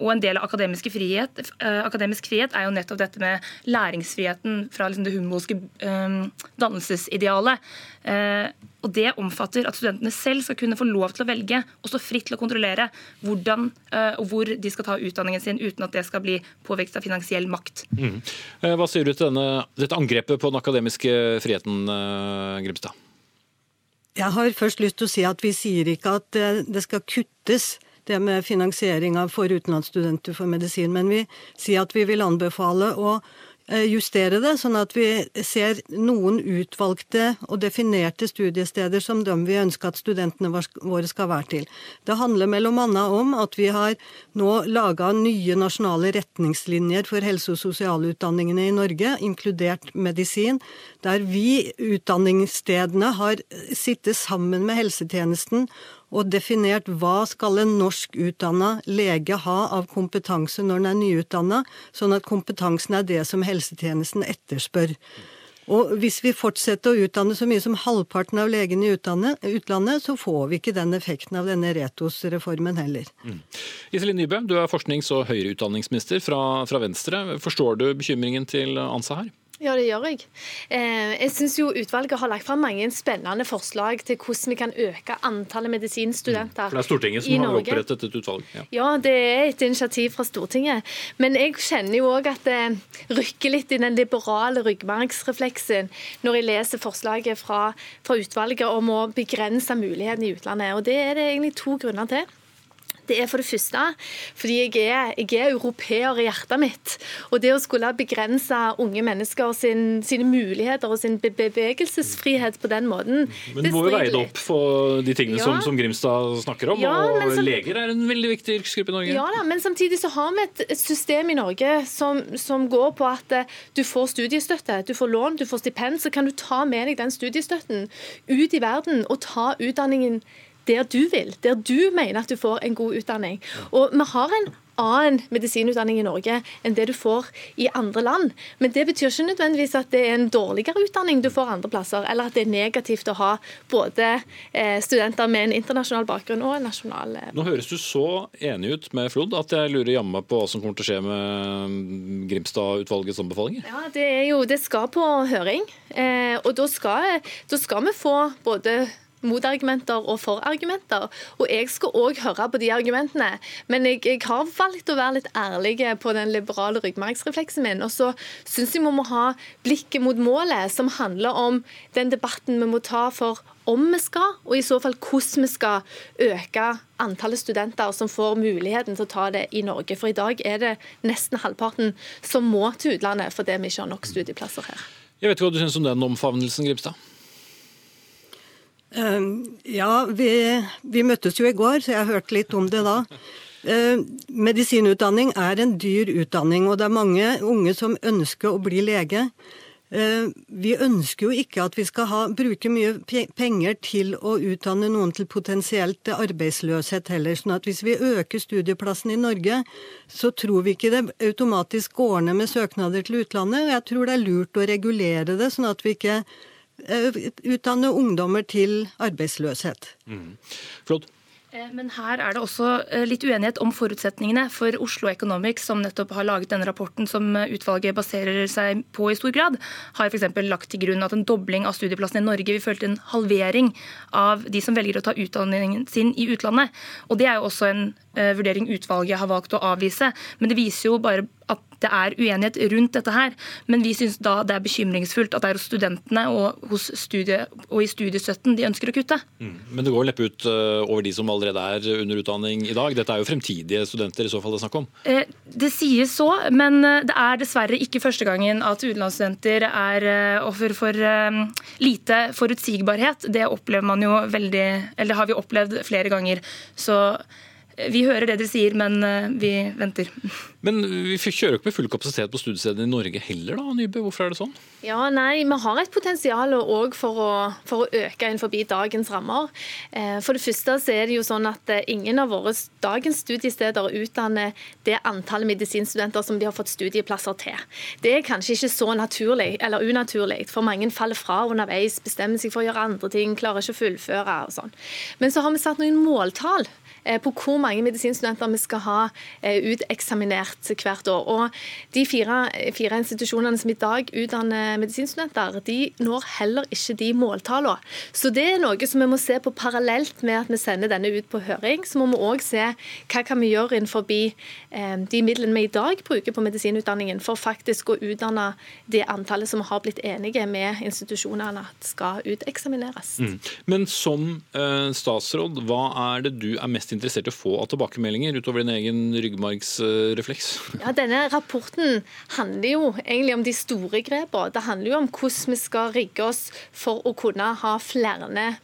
[0.00, 5.06] Og en del av frihet, akademisk frihet er jo nettopp dette med læringsfriheten fra liksom
[5.06, 5.56] det humbolske
[6.60, 7.62] dannelsesidealet.
[8.82, 12.00] Og Det omfatter at studentene selv skal kunne få lov til å velge og stå
[12.02, 12.88] fritt til å kontrollere
[13.22, 17.04] hvordan og hvor de skal ta utdanningen sin, uten at det skal bli påvirket av
[17.04, 17.84] finansiell makt.
[17.92, 18.18] Mm.
[18.78, 21.12] Hva sier du til denne, dette angrepet på den akademiske
[21.44, 21.84] friheten,
[22.64, 22.96] Grimstad?
[24.18, 27.76] Jeg har først lyst til å si at vi sier ikke at det skal kuttes
[28.10, 31.22] det med finansiering for utenlandsstudenter for medisin, men vi
[31.54, 33.51] sier at vi vil anbefale å Eh,
[33.88, 35.06] justere det, sånn at vi
[35.44, 41.48] ser noen utvalgte og definerte studiesteder som de vi ønsker at studentene våre skal være
[41.54, 41.64] til.
[42.04, 43.96] Det handler mellom annet om at vi har
[44.38, 50.60] nå laga nye nasjonale retningslinjer for helse- og sosialutdanningene i Norge, inkludert medisin,
[51.02, 53.42] der vi, utdanningsstedene, har
[53.72, 55.68] sittet sammen med helsetjenesten
[56.12, 61.62] og definert hva skal en norsk utdanna lege ha av kompetanse når den er nyutdanna,
[61.96, 64.94] sånn at kompetansen er det som helsetjenesten etterspør.
[65.70, 70.16] Og hvis vi fortsetter å utdanne så mye som halvparten av legene i utlandet, så
[70.18, 73.06] får vi ikke den effekten av denne Retos-reformen heller.
[73.22, 73.38] Mm.
[73.94, 77.22] Iselin Nybø, du er forsknings- og høyere utdanningsminister fra, fra Venstre.
[77.42, 79.30] Forstår du bekymringen til ANSA her?
[79.62, 80.24] Ja, det gjør jeg.
[80.74, 84.74] Eh, jeg syns jo utvalget har lagt fram mange spennende forslag til hvordan vi kan
[84.74, 86.72] øke antallet medisinstudenter mm.
[86.72, 88.48] For det er Stortinget som har opprettet et utvalg?
[88.56, 88.64] Ja.
[88.74, 90.82] ja, det er et initiativ fra Stortinget.
[91.22, 95.92] Men jeg kjenner jo òg at det rykker litt i den liberale ryggmargsrefleksen
[96.26, 97.62] når jeg leser forslaget fra,
[98.02, 100.74] fra utvalget om å begrense mulighetene i utlandet.
[100.74, 102.26] Og det er det egentlig to grunner til.
[103.08, 103.82] Det er for det første
[104.38, 106.94] fordi jeg er, jeg er, europeer i hjertet mitt.
[107.32, 112.88] Og det å skulle begrense unge mennesker sin, sine muligheter og sin bevegelsesfrihet på den
[112.90, 113.26] måten
[113.56, 115.46] Men du må jo veie det opp for de tingene ja.
[115.48, 116.82] som, som, Grimstad snakker om.
[116.82, 119.16] Ja, og som, leger er en veldig viktig yrkesgruppe i Norge.
[119.16, 123.08] Ja da, men samtidig så har vi et, system i Norge som, som, går på
[123.08, 126.00] at eh, du får studiestøtte, du får lån, du får stipend.
[126.02, 127.88] Så kan du ta med deg den studiestøtten
[128.30, 130.22] ut i verden og ta utdanningen
[130.68, 133.40] der du vil, der du mener at du får en god utdanning.
[133.72, 137.28] Og vi har en annen medisinutdanning i Norge enn det du får
[137.60, 138.30] i andre land.
[138.58, 142.06] Men det betyr ikke nødvendigvis at det er en dårligere utdanning du får andre plasser,
[142.08, 143.32] eller at det er negativt å ha
[143.72, 144.08] både
[144.52, 148.72] eh, studenter med en internasjonal bakgrunn og en nasjonal eh, Nå høres du så enig
[148.72, 151.00] ut med Flod at jeg lurer jammen meg på hva som kommer til å skje
[151.04, 153.68] med Grimstad-utvalgets anbefalinger.
[153.68, 157.96] Ja, Det er jo, det skal på høring, eh, og da skal, da skal vi
[157.96, 158.82] få både
[159.26, 161.08] motargumenter og forargumenter.
[161.38, 163.30] Og jeg skal òg høre på de argumentene,
[163.72, 167.82] men jeg, jeg, har valgt å være litt ærlig på den liberale ryggmargsrefleksen min.
[167.84, 168.12] Og så
[168.44, 169.32] syns jeg vi må ha
[169.66, 171.62] blikket mot målet, som handler om
[171.96, 175.50] den debatten vi må ta for om vi skal, og i så fall hvordan vi
[175.50, 175.84] skal
[176.26, 176.64] øke
[177.02, 179.96] antallet studenter som får muligheten til å ta det i Norge.
[179.98, 180.72] For i dag er det
[181.06, 181.94] nesten halvparten
[182.26, 184.84] som må til utlandet fordi vi ikke har nok studieplasser her.
[185.22, 187.11] Jeg vet ikke hva du syns om den omfavnelsen, Gripstad?
[188.94, 190.28] Ehm, ja, vi,
[190.82, 192.98] vi, møttes jo i går, så jeg hørte litt om det da.
[193.62, 198.82] Ehm, medisinutdanning er en dyr utdanning, og det er mange unge som ønsker å bli
[198.84, 199.28] lege.
[199.92, 202.94] Ehm, vi ønsker jo ikke at vi skal ha, bruke mye
[203.36, 207.36] penger til å utdanne noen til potensielt arbeidsløshet heller.
[207.36, 209.64] sånn at hvis vi øker studieplassen i Norge,
[210.08, 213.68] så tror vi ikke det automatisk går ned med søknader til utlandet.
[213.68, 216.24] Og Jeg tror det er lurt å regulere det, sånn at vi ikke
[216.82, 219.94] utdanne ungdommer til arbeidsløshet.
[220.06, 220.38] Mm.
[220.88, 221.10] Flott.
[221.52, 225.82] Eh, men her er det også eh, litt uenighet om forutsetningene for Oslo Economics, som
[225.84, 229.58] nettopp har laget denne rapporten som eh, utvalget baserer seg på i stor grad,
[229.98, 230.24] har f.eks.
[230.48, 233.68] lagt til grunn at en dobling av studieplassene i Norge vil føre til en halvering
[234.16, 236.72] av de som velger å ta utdanningen sin i utlandet.
[237.12, 240.10] Og Det er jo også en vurdering utvalget har valgt å avvise.
[240.40, 243.34] Men det viser jo bare at det er uenighet rundt dette her.
[243.70, 247.42] Men vi syns da det er bekymringsfullt at det er hos studentene og, hos studie,
[247.68, 249.18] og i studiestøtten de ønsker å kutte.
[249.42, 249.54] Mm.
[249.72, 252.96] Men det går neppe ut uh, over de som allerede er under utdanning i dag.
[252.96, 254.88] Dette er jo fremtidige studenter i så fall det er snakk om?
[255.08, 255.22] Eh,
[255.62, 260.08] det sies så, men eh, det er dessverre ikke første gangen at utenlandsstudenter er
[260.42, 260.96] offer for
[261.82, 263.26] lite forutsigbarhet.
[263.32, 264.66] Det opplever man jo veldig,
[265.00, 266.42] eller har vi opplevd flere ganger.
[266.78, 266.98] Så
[267.92, 270.10] vi hører det dere sier, men eh, vi venter.
[270.62, 274.02] Men vi kjører ikke med full kapasitet på studiestedene i Norge heller, da, Nybø.
[274.06, 274.52] Hvorfor er det sånn?
[274.84, 279.48] Ja, nei, Vi har et potensial òg for, for, å øke innenfor dagens rammer.
[279.90, 282.52] Eh, for det første så er det jo sånn at eh, ingen av våre
[282.84, 284.52] dagens studiesteder utdanner
[284.84, 287.64] det antallet medisinstudenter som de har fått studieplasser til.
[288.04, 292.52] Det er kanskje ikke så naturlig eller unaturlig, for mange faller fra underveis, bestemmer seg
[292.52, 294.76] for å gjøre andre ting, klarer ikke å fullføre og sånn.
[295.22, 298.98] Men så har vi satt noen måltall Eh, på hvor mange medisinstudenter vi skal ha
[299.42, 301.26] eh, uteksaminert hvert år.
[301.26, 301.50] Og
[301.94, 302.46] De fire,
[302.76, 307.78] fire institusjonene som i dag utdanner medisinstudenter, de når heller ikke de måltallene.
[308.12, 311.10] Så det er noe som vi må se på parallelt med at vi sender denne
[311.12, 311.86] ut på høring.
[311.86, 312.70] Så må vi òg se
[313.12, 317.38] hva kan vi gjøre innenfor eh, de midlene vi i dag bruker på medisinutdanningen, for
[317.38, 318.52] faktisk å utdanne
[318.86, 323.18] det antallet som har blitt enige med institusjonene at skal uteksamineres.
[323.22, 323.36] Mm.
[323.66, 324.28] Men som
[324.96, 325.82] statsråd, hva
[326.12, 330.50] er det du er mest interessert i å få av tilbakemeldinger, utover din egen ryggmargsrefleks?
[330.82, 332.02] Ja, Denne rapporten
[332.36, 334.52] handler jo egentlig om de store grepene.
[334.52, 338.12] Det handler jo om hvordan vi skal rigge oss for å kunne ha flere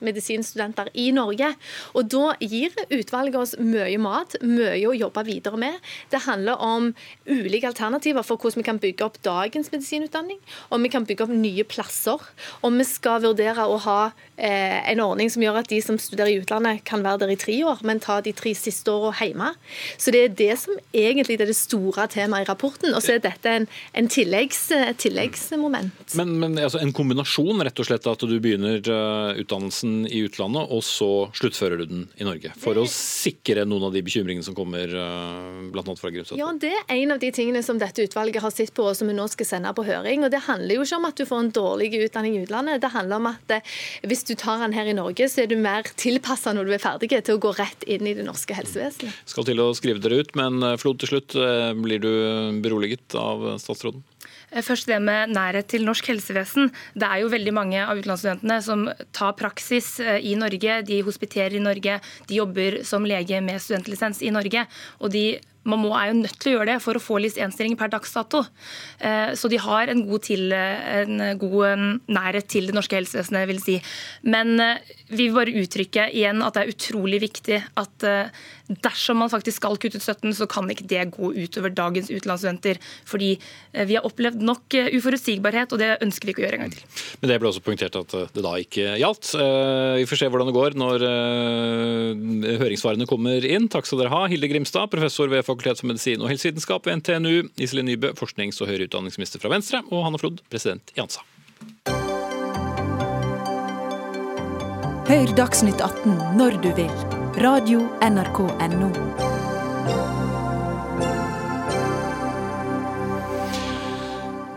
[0.04, 1.52] medisinstudenter i Norge.
[1.94, 5.78] Og Da gir utvalget oss mye mat, mye å jobbe videre med.
[6.10, 6.92] Det handler om
[7.28, 10.38] ulike alternativer for hvordan vi kan bygge opp dagens medisinutdanning,
[10.70, 12.22] om vi kan bygge opp nye plasser,
[12.64, 13.98] om vi skal vurdere å ha
[14.36, 17.40] eh, en ordning som gjør at de som studerer i utlandet, kan være der i
[17.40, 19.50] tre år, men ta de tre siste årene hjemme.
[20.00, 22.94] Så det er det som egentlig er det store temaet i rapporten.
[22.94, 24.60] Og så er dette en, en tilleggs,
[25.00, 26.16] tilleggsmoment.
[26.18, 30.70] Men, men altså en kombinasjon, rett og slett at du begynner uh, utdannelsen i utlandet,
[30.74, 32.52] og så sluttfører du den i Norge?
[32.60, 35.84] For å sikre noen av de bekymringene som kommer uh, bl.a.
[35.98, 36.38] fra Grimstad?
[36.40, 39.10] Ja, det er en av de tingene som dette utvalget har sett på, og som
[39.10, 40.24] vi nå skal sende på høring.
[40.26, 42.82] Og Det handler jo ikke om at du får en dårlig utdanning i utlandet.
[42.82, 43.76] Det handler om at uh,
[44.08, 46.82] hvis du tar den her i Norge, så er du mer tilpassa når du er
[46.82, 49.14] ferdig til å gå rett inn i det norske helsevesenet.
[49.28, 52.12] Skal til å skrive dere ut, men eh, Flod til slutt, eh, blir du
[52.64, 54.04] beroliget av statsråden?
[54.50, 56.72] Eh, først det med nærhet til norsk helsevesen.
[56.98, 58.86] Det er jo veldig mange av utenlandsstudentene som
[59.16, 60.80] tar praksis i Norge.
[60.88, 61.98] De hospiterer i Norge,
[62.28, 64.66] de jobber som lege med studentlisens i Norge.
[64.98, 65.38] og de
[65.68, 68.14] man må, er jo nødt til å gjøre det for å få LIS1-stilling per dags
[68.14, 68.44] dato.
[69.36, 73.74] Så de har en god, til, en god nærhet til det norske helsevesenet, vil si.
[74.24, 74.54] Men
[75.10, 78.08] vi vil bare uttrykke igjen at det er utrolig viktig at
[78.68, 82.80] dersom man faktisk skal kutte ut støtten, så kan ikke det gå utover dagens utenlandsstudenter.
[83.08, 86.60] Fordi eh, vi har opplevd nok eh, uforutsigbarhet, og det ønsker vi ikke å gjøre
[86.60, 87.04] en gang til.
[87.22, 89.32] Men det ble også poengtert at eh, det da ikke gjaldt.
[89.98, 91.04] Vi får se hvordan det går når
[92.60, 93.68] høringssvarene kommer inn.
[93.72, 94.24] Takk skal dere ha.
[94.30, 97.50] Hilde Grimstad, professor ved Fakultet for medisin og helsevitenskap ved NTNU.
[97.60, 99.82] Iselin Nybø, forsknings- og høyere utdanningsminister fra Venstre.
[99.88, 101.24] Og Hanne Flod, president i ANSA.
[105.08, 108.38] Hør Dagsnytt 18 når du vil Radio NRK
[108.74, 108.88] NO.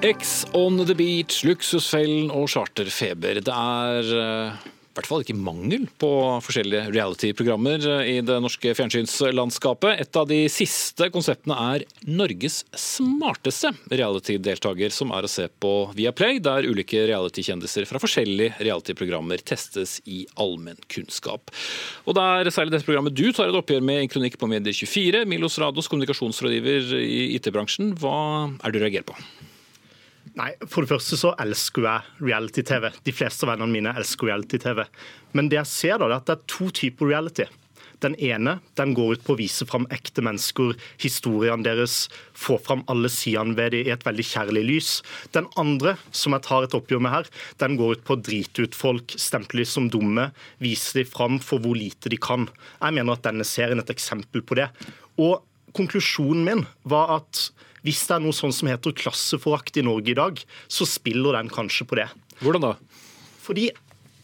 [0.02, 3.38] X on the beach, Luksusfellen og Charterfeber.
[3.46, 6.08] Det er eh, i hvert fall ikke mangel på
[6.44, 10.02] forskjellige reality-programmer i det norske fjernsynslandskapet.
[10.04, 16.42] Et av de siste konseptene er Norges smarteste reality-deltaker, som er å se på Viaplay,
[16.44, 21.54] der ulike reality-kjendiser fra forskjellige reality-programmer testes i allmennkunnskap.
[22.04, 25.24] Og det er særlig dette programmet du tar et oppgjør med i kronikk på Medier24.
[25.32, 28.20] Milos Rados, kommunikasjonsrådgiver i IT-bransjen, hva
[28.60, 29.16] er det du reagerer på?
[30.40, 32.92] Nei, For det første så elsker jeg reality-TV.
[33.04, 34.86] De fleste av vennene mine elsker reality-TV.
[35.36, 37.48] Men det jeg ser da, er at det er to typer reality.
[38.02, 40.74] Den ene den går ut på å vise fram ekte mennesker,
[41.04, 44.92] historiene deres, få fram alle sidene ved dem i et veldig kjærlig lys.
[45.36, 47.30] Den andre, som jeg tar et oppgjør med her,
[47.62, 50.32] den går ut på å drite ut folk, stemple dem som dumme,
[50.64, 52.48] vise dem fram for hvor lite de kan.
[52.80, 54.72] Jeg mener at denne serien er et eksempel på det.
[55.22, 55.44] Og
[55.78, 57.52] konklusjonen min var at
[57.86, 61.50] hvis det er noe sånn som heter klasseforakt i Norge i dag, så spiller den
[61.54, 62.08] kanskje på det.
[62.42, 62.76] Hvordan da?
[63.42, 63.70] Fordi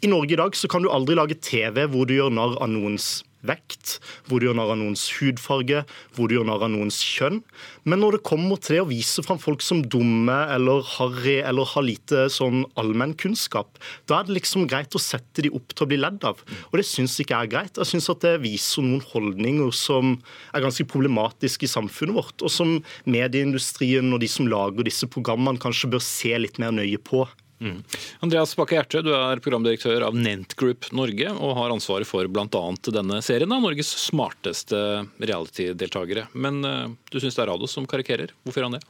[0.06, 2.70] i Norge i dag så kan du aldri lage TV hvor du gjør narr av
[2.70, 5.84] noens vekt, hvor du gjør narr av noens hudfarge,
[6.16, 7.42] hvor du gjør narr av noens kjønn.
[7.88, 11.86] Men når det kommer til å vise fram folk som dumme eller harry eller har
[11.88, 13.80] lite sånn allmennkunnskap,
[14.10, 16.44] da er det liksom greit å sette de opp til å bli ledd av.
[16.72, 17.80] Og det syns ikke jeg er greit.
[17.80, 20.18] Jeg syns at det viser noen holdninger som
[20.54, 22.78] er ganske problematiske i samfunnet vårt, og som
[23.08, 27.26] medieindustrien og de som lager disse programmene kanskje bør se litt mer nøye på.
[27.60, 27.80] Mm.
[28.20, 32.62] Andreas Bakke Hjerte, du er programdirektør av Nent Group Norge og har ansvaret for bl.a.
[32.94, 34.78] denne serien av Norges smarteste
[35.18, 36.28] reality-deltakere.
[36.38, 38.36] Men uh, du syns det er Rados som karikerer.
[38.46, 38.84] Hvorfor gjør han det?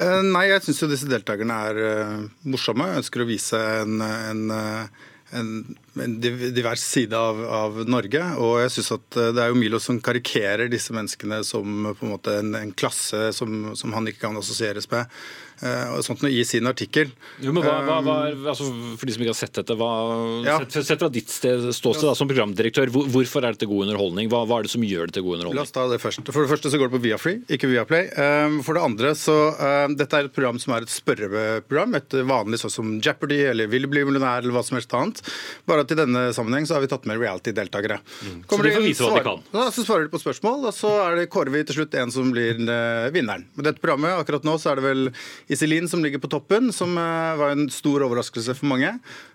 [0.00, 2.90] Uh, nei, jeg syns jo disse deltakerne er uh, morsomme.
[2.90, 4.44] Jeg ønsker å vise en, en
[5.32, 8.22] en, en, divers side av, av, Norge.
[8.42, 12.14] Og jeg synes at det er jo Milo som karikerer disse menneskene som på en
[12.16, 15.06] måte en klasse som, som, han ikke kan assosieres med.
[15.60, 17.10] Eh, og sånt noe i sin artikkel.
[17.44, 18.64] Jo, men hva, hva, hva, eh, altså,
[18.96, 19.90] For de som ikke har sett dette, hva,
[20.46, 20.56] ja.
[20.62, 24.30] sett, sett, fra ditt sted, ståsted da, som programdirektør, hvor, hvorfor er dette god underholdning?
[24.32, 25.60] Hva, hva, er det som gjør det til god underholdning?
[25.60, 26.24] La oss ta det først.
[26.32, 28.08] For det første så går det på Viafree, ikke Viaplay.
[28.16, 29.36] Um, for det andre så
[29.96, 31.96] Dette er et program som er et spørreprogram.
[31.98, 35.20] Et vanlig sånn som Jeopardy eller Vil bli millionær eller hva som helst annet.
[35.68, 38.00] Bare at i denne sammenheng så har vi tatt med reality-deltakere.
[38.00, 38.40] Mm.
[38.48, 39.44] Så de får vise hva de kan?
[39.52, 42.14] Ja, så svarer de på spørsmål, og så er det, kårer vi til slutt en
[42.14, 42.60] som blir
[43.12, 43.46] vinneren.
[43.58, 45.10] Med dette programmet, akkurat nå så er det vel
[45.50, 48.92] Iselin som ligger på toppen, som eh, var en stor overraskelse for mange.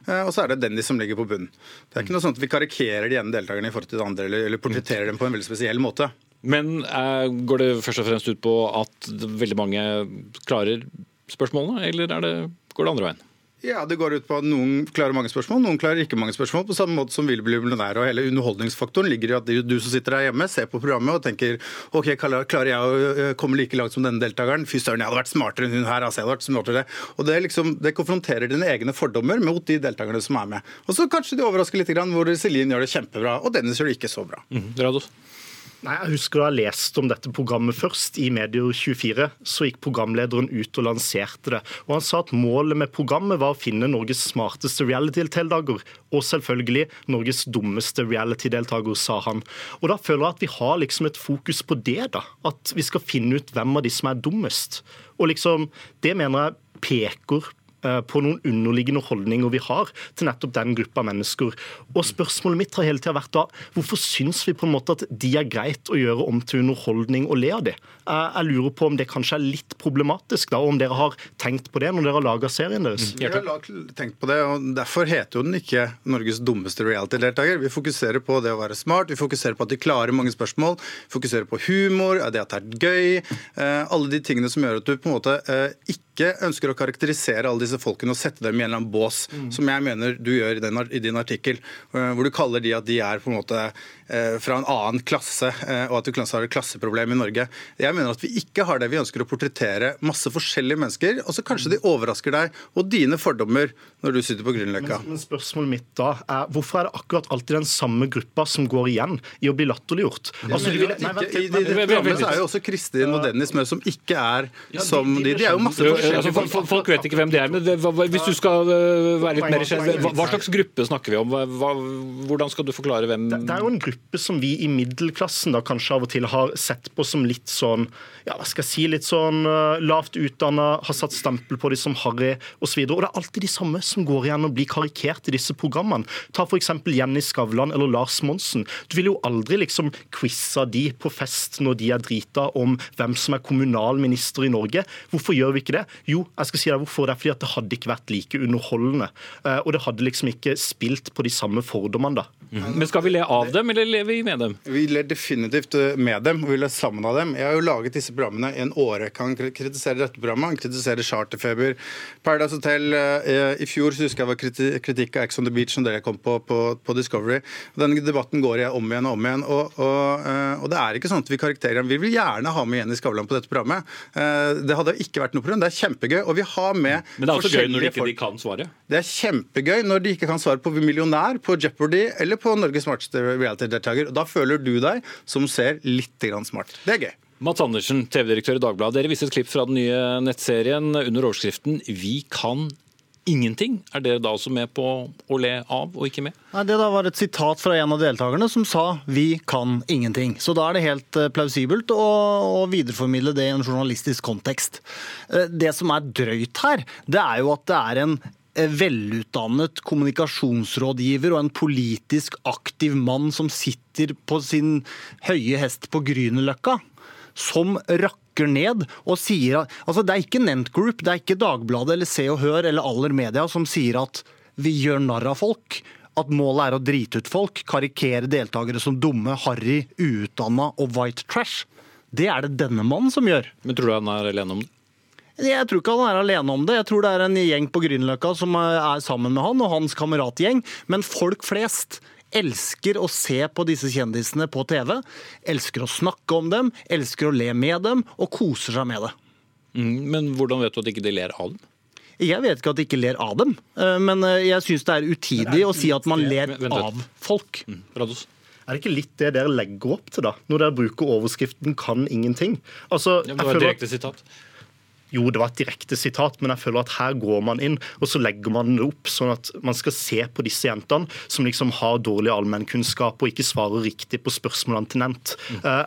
[0.07, 1.49] Eh, og så er det Dennis som ligger på bunnen.
[1.89, 4.07] Det er ikke noe sånt at vi karikerer de ene deltakerne i forhold til de
[4.07, 6.07] andre, eller portretterer dem på en veldig spesiell måte.
[6.45, 9.11] Men eh, går det først og fremst ut på at
[9.43, 9.86] veldig mange
[10.47, 10.88] klarer
[11.32, 12.36] spørsmålene, eller det,
[12.78, 13.24] går det andre veien?
[13.64, 16.66] Ja, Det går ut på at noen klarer mange spørsmål, noen klarer ikke mange spørsmål.
[16.68, 17.97] På samme måte som vil bli millionær.
[17.97, 21.24] og Hele underholdningsfaktoren ligger i at du som sitter der hjemme, ser på programmet og
[21.26, 21.58] tenker
[21.95, 24.68] ok, klarer jeg å komme like langt som denne deltakeren?
[24.70, 26.03] Fy søren, jeg hadde vært smartere enn hun her.
[26.06, 26.86] altså jeg hadde vært smartere.
[27.18, 30.74] Og Det, liksom, det konfronterer dine egne fordommer mot de deltakerne som er med.
[30.86, 33.97] Og så kanskje de overrasker litt, hvor Celine gjør det kjempebra, og Dennis gjør det
[33.97, 34.43] ikke så bra.
[34.51, 34.74] Mm,
[35.86, 40.48] Nei, jeg husker Da jeg leste om dette programmet først, i Medier24, så gikk programlederen
[40.50, 41.60] ut og lanserte det.
[41.86, 45.84] Og Han sa at målet med programmet var å finne Norges smarteste reality-deltaker.
[46.10, 49.44] Og selvfølgelig Norges dummeste reality-deltaker, sa han.
[49.84, 52.12] Og Da føler jeg at vi har liksom et fokus på det.
[52.18, 54.82] da, At vi skal finne ut hvem av de som er dummest.
[55.20, 55.70] Og liksom,
[56.02, 57.54] Det mener jeg peker
[58.10, 61.56] på noen underliggende holdninger vi har til nettopp den gruppa mennesker.
[61.94, 65.06] Og Spørsmålet mitt har hele tida vært da, hvorfor syns vi på en måte at
[65.10, 67.76] de er greit å gjøre om til underholdning og le av de?
[68.06, 71.72] Jeg lurer på om det kanskje er litt problematisk, da, og om dere har tenkt
[71.74, 73.12] på det når dere har laga serien deres?
[73.18, 73.41] Vi har
[73.97, 77.60] tenkt på det, og Derfor heter jo den ikke Norges dummeste reality-deltaker.
[77.64, 80.78] Vi fokuserer på det å være smart, vi fokuserer på at de klarer mange spørsmål,
[80.78, 83.38] vi fokuserer på humor, det at det er gøy.
[83.56, 86.78] Eh, alle de tingene som gjør at du på en måte eh, ikke ønsker å
[86.78, 89.49] karakterisere alle disse folkene og sette dem i en eller annen bås, mm.
[89.56, 91.60] som jeg mener du gjør i, den, i din artikkel,
[91.95, 93.68] eh, hvor du kaller de at de er på en måte
[94.39, 97.47] fra en annen klasse, eh, og at vi har et klasseproblem i Norge.
[97.82, 98.91] Jeg mener at vi ikke har det.
[98.91, 103.18] Vi ønsker å portrettere masse forskjellige mennesker, og så kanskje de overrasker deg og dine
[103.22, 103.74] fordommer
[104.06, 104.99] når du sitter på Grünerløkka.
[105.01, 108.70] Men, men, spørsmålet mitt da er hvorfor er det akkurat alltid den samme gruppa som
[108.70, 110.34] går igjen i å bli latterliggjort?
[110.51, 114.51] Altså, de I det programmet er jo også Kristin og Dennis med, som ikke er
[114.86, 115.34] som de.
[115.34, 116.36] De er jo masse forskjellige.
[116.36, 120.14] Altså, folk vet ikke hvem de er, men hvis du skal øh, være litt mer
[120.16, 121.36] Hva slags gruppe snakker vi om?
[122.30, 125.56] Hvordan skal du forklare hvem Det er jo en gruppe gruppe som vi i middelklassen
[125.56, 127.88] da kanskje av og til har sett på som litt sånn
[128.26, 131.80] ja, hva skal jeg si, litt sånn uh, lavt utdanna, har satt stempel på dem
[131.80, 132.82] som harry osv.
[132.88, 135.54] Og, og det er alltid de samme som går igjen og blir karikert i disse
[135.58, 136.10] programmene.
[136.36, 136.72] Ta f.eks.
[136.96, 138.66] Jenny Skavlan eller Lars Monsen.
[138.90, 143.14] Du vil jo aldri liksom quize de på fest når de er drita om hvem
[143.20, 144.86] som er kommunalminister i Norge.
[145.14, 145.86] Hvorfor gjør vi ikke det?
[146.10, 147.06] Jo, jeg skal si deg hvorfor.
[147.10, 149.12] Det er fordi at det hadde ikke vært like underholdende.
[149.46, 152.28] Uh, og det hadde liksom ikke spilt på de samme fordommene da.
[152.52, 152.78] Mm.
[152.80, 154.54] Men skal vi le av dem, eller ler vi med dem?
[154.64, 157.34] Vi ler definitivt eh, med dem, og vi ler sammen av dem.
[157.36, 159.26] Jeg har jo laget disse programmene i en årrekke.
[159.26, 161.76] Han kritiserer dette programmet, han kritiserer Charterfeber.
[162.26, 164.39] Paradise Hotel eh, I fjor så husker jeg var
[164.86, 167.41] kritikk av Ex on the Beach som dere kom på på, på Discovery.
[167.80, 169.45] Denne debatten går jeg om igjen og om igjen.
[169.45, 172.66] Og, og, eh, og det er ikke sånn at vi karakterer Vi vil gjerne ha
[172.66, 173.86] med Jenny Skavlan på dette programmet.
[174.16, 175.61] Det hadde ikke vært noe problem.
[175.63, 176.20] Det er kjempegøy.
[176.24, 178.68] Og vi har med Men det er også gøy når de ikke de kan svare?
[178.91, 182.86] Det er kjempegøy når de ikke kan svare på Millionær, på Jeopardy eller på Norges
[182.88, 184.11] smarteste reality-deltaker.
[184.16, 186.74] Da føler du deg som ser litt smart.
[186.86, 187.13] Det er gøy.
[187.44, 188.96] Mats Andersen, TV-direktør i Dagbladet.
[188.96, 192.70] Dere viste et klipp fra den nye nettserien under overskriften 'Vi kan
[193.28, 193.82] ingenting'.
[193.94, 196.34] Er dere da også med på å le av og ikke med?
[196.54, 200.40] Nei, Det da var et sitat fra en av deltakerne som sa 'vi kan ingenting'.
[200.40, 204.80] Så da er det helt eh, plausibelt å, videreformidle det i en journalistisk kontekst.
[205.30, 208.22] Eh, det som er drøyt her, det er jo at det er en
[208.56, 214.86] eh, velutdannet kommunikasjonsrådgiver og en politisk aktiv mann som sitter på sin
[215.28, 216.80] høye hest på Grünerløkka,
[217.36, 221.40] som rakker ned og sier at altså Det er ikke Nent Group, det er ikke
[221.40, 224.24] Dagbladet eller Se og Hør eller Aller Media som sier at
[224.56, 225.82] vi gjør narr av folk.
[226.16, 231.28] At målet er å drite ut folk, karikere deltakere som dumme, harry, uutdanna og white
[231.28, 231.66] trash.
[232.16, 233.50] Det er det denne mannen som gjør.
[233.68, 234.72] Men tror du han er alene om det?
[235.44, 236.78] Jeg tror ikke han er alene om det.
[236.78, 239.96] Jeg tror det er en gjeng på Grünerløkka som er sammen med han og hans
[240.00, 240.62] kameratgjeng.
[240.88, 242.00] Men folk flest
[242.36, 244.98] elsker å se på disse kjendisene på TV.
[245.48, 249.14] Elsker å snakke om dem, elsker å le med dem og koser seg med det.
[249.76, 251.60] Mm, men hvordan vet du at ikke de ler av dem?
[252.24, 254.94] Jeg vet ikke at de ikke ler av dem, eh, men eh, jeg syns det
[254.94, 257.66] er utidig å si at man ler av folk.
[257.68, 257.82] Mm.
[258.00, 260.32] Er det ikke litt det dere legger opp til, da?
[260.50, 262.62] Når dere bruker overskriften 'kan ingenting'?
[262.90, 264.24] Altså, Ja, det var et direkte sitat.
[265.16, 268.09] Jo, det var et direkte sitat, men jeg føler at her går man inn og
[268.11, 271.74] så legger man det opp sånn at man skal se på disse jentene som liksom
[271.80, 275.36] har dårlig allmennkunnskap og ikke svarer riktig på spørsmålene til Nent.
[275.66, 275.84] Eh,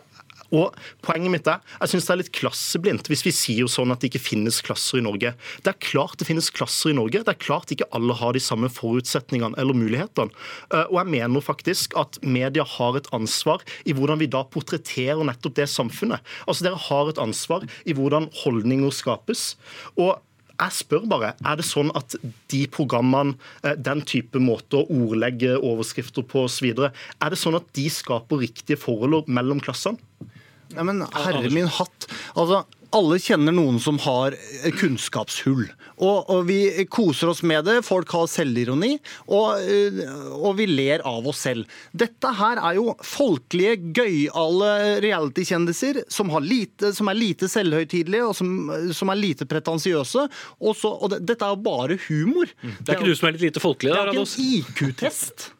[0.54, 3.92] og Poenget mitt er jeg synes det er litt klasseblindt hvis vi sier jo sånn
[3.92, 5.32] at det ikke finnes klasser i Norge.
[5.64, 7.22] Det er klart det finnes klasser i Norge.
[7.24, 10.32] Det er klart ikke alle har de samme forutsetningene eller mulighetene.
[10.72, 15.24] Eh, Og jeg mener faktisk at media har et ansvar i hvordan vi da portretterer
[15.26, 16.24] nettopp det samfunnet.
[16.46, 19.54] Altså Dere har et ansvar i hvordan holdninger skapes.
[19.96, 20.16] Og
[20.58, 22.16] jeg spør bare, Er det sånn at
[22.50, 26.90] de programmene, eh, den type måte å ordlegge overskrifter på osv.,
[27.22, 29.98] er det sånn at de skaper riktige forhold mellom klassene?
[30.74, 32.08] Ja, men herre min hatt.
[32.34, 32.64] Altså,
[32.96, 34.34] alle kjenner noen som har
[34.78, 35.66] kunnskapshull.
[35.98, 37.80] Og, og vi koser oss med det.
[37.86, 38.94] Folk har selvironi.
[39.26, 39.98] Og, eh,
[40.38, 41.68] og vi ler av oss selv.
[41.92, 44.70] Dette her er jo folkelige, gøyale
[45.04, 48.54] reality-kjendiser som, som er lite selvhøytidelige og som,
[48.96, 50.28] som er lite pretensiøse.
[50.62, 52.48] Og, så, og det, dette er jo bare humor.
[52.62, 53.92] Det er ikke du som er litt lite folkelig?
[53.92, 55.50] Det er ikke en IQ-test.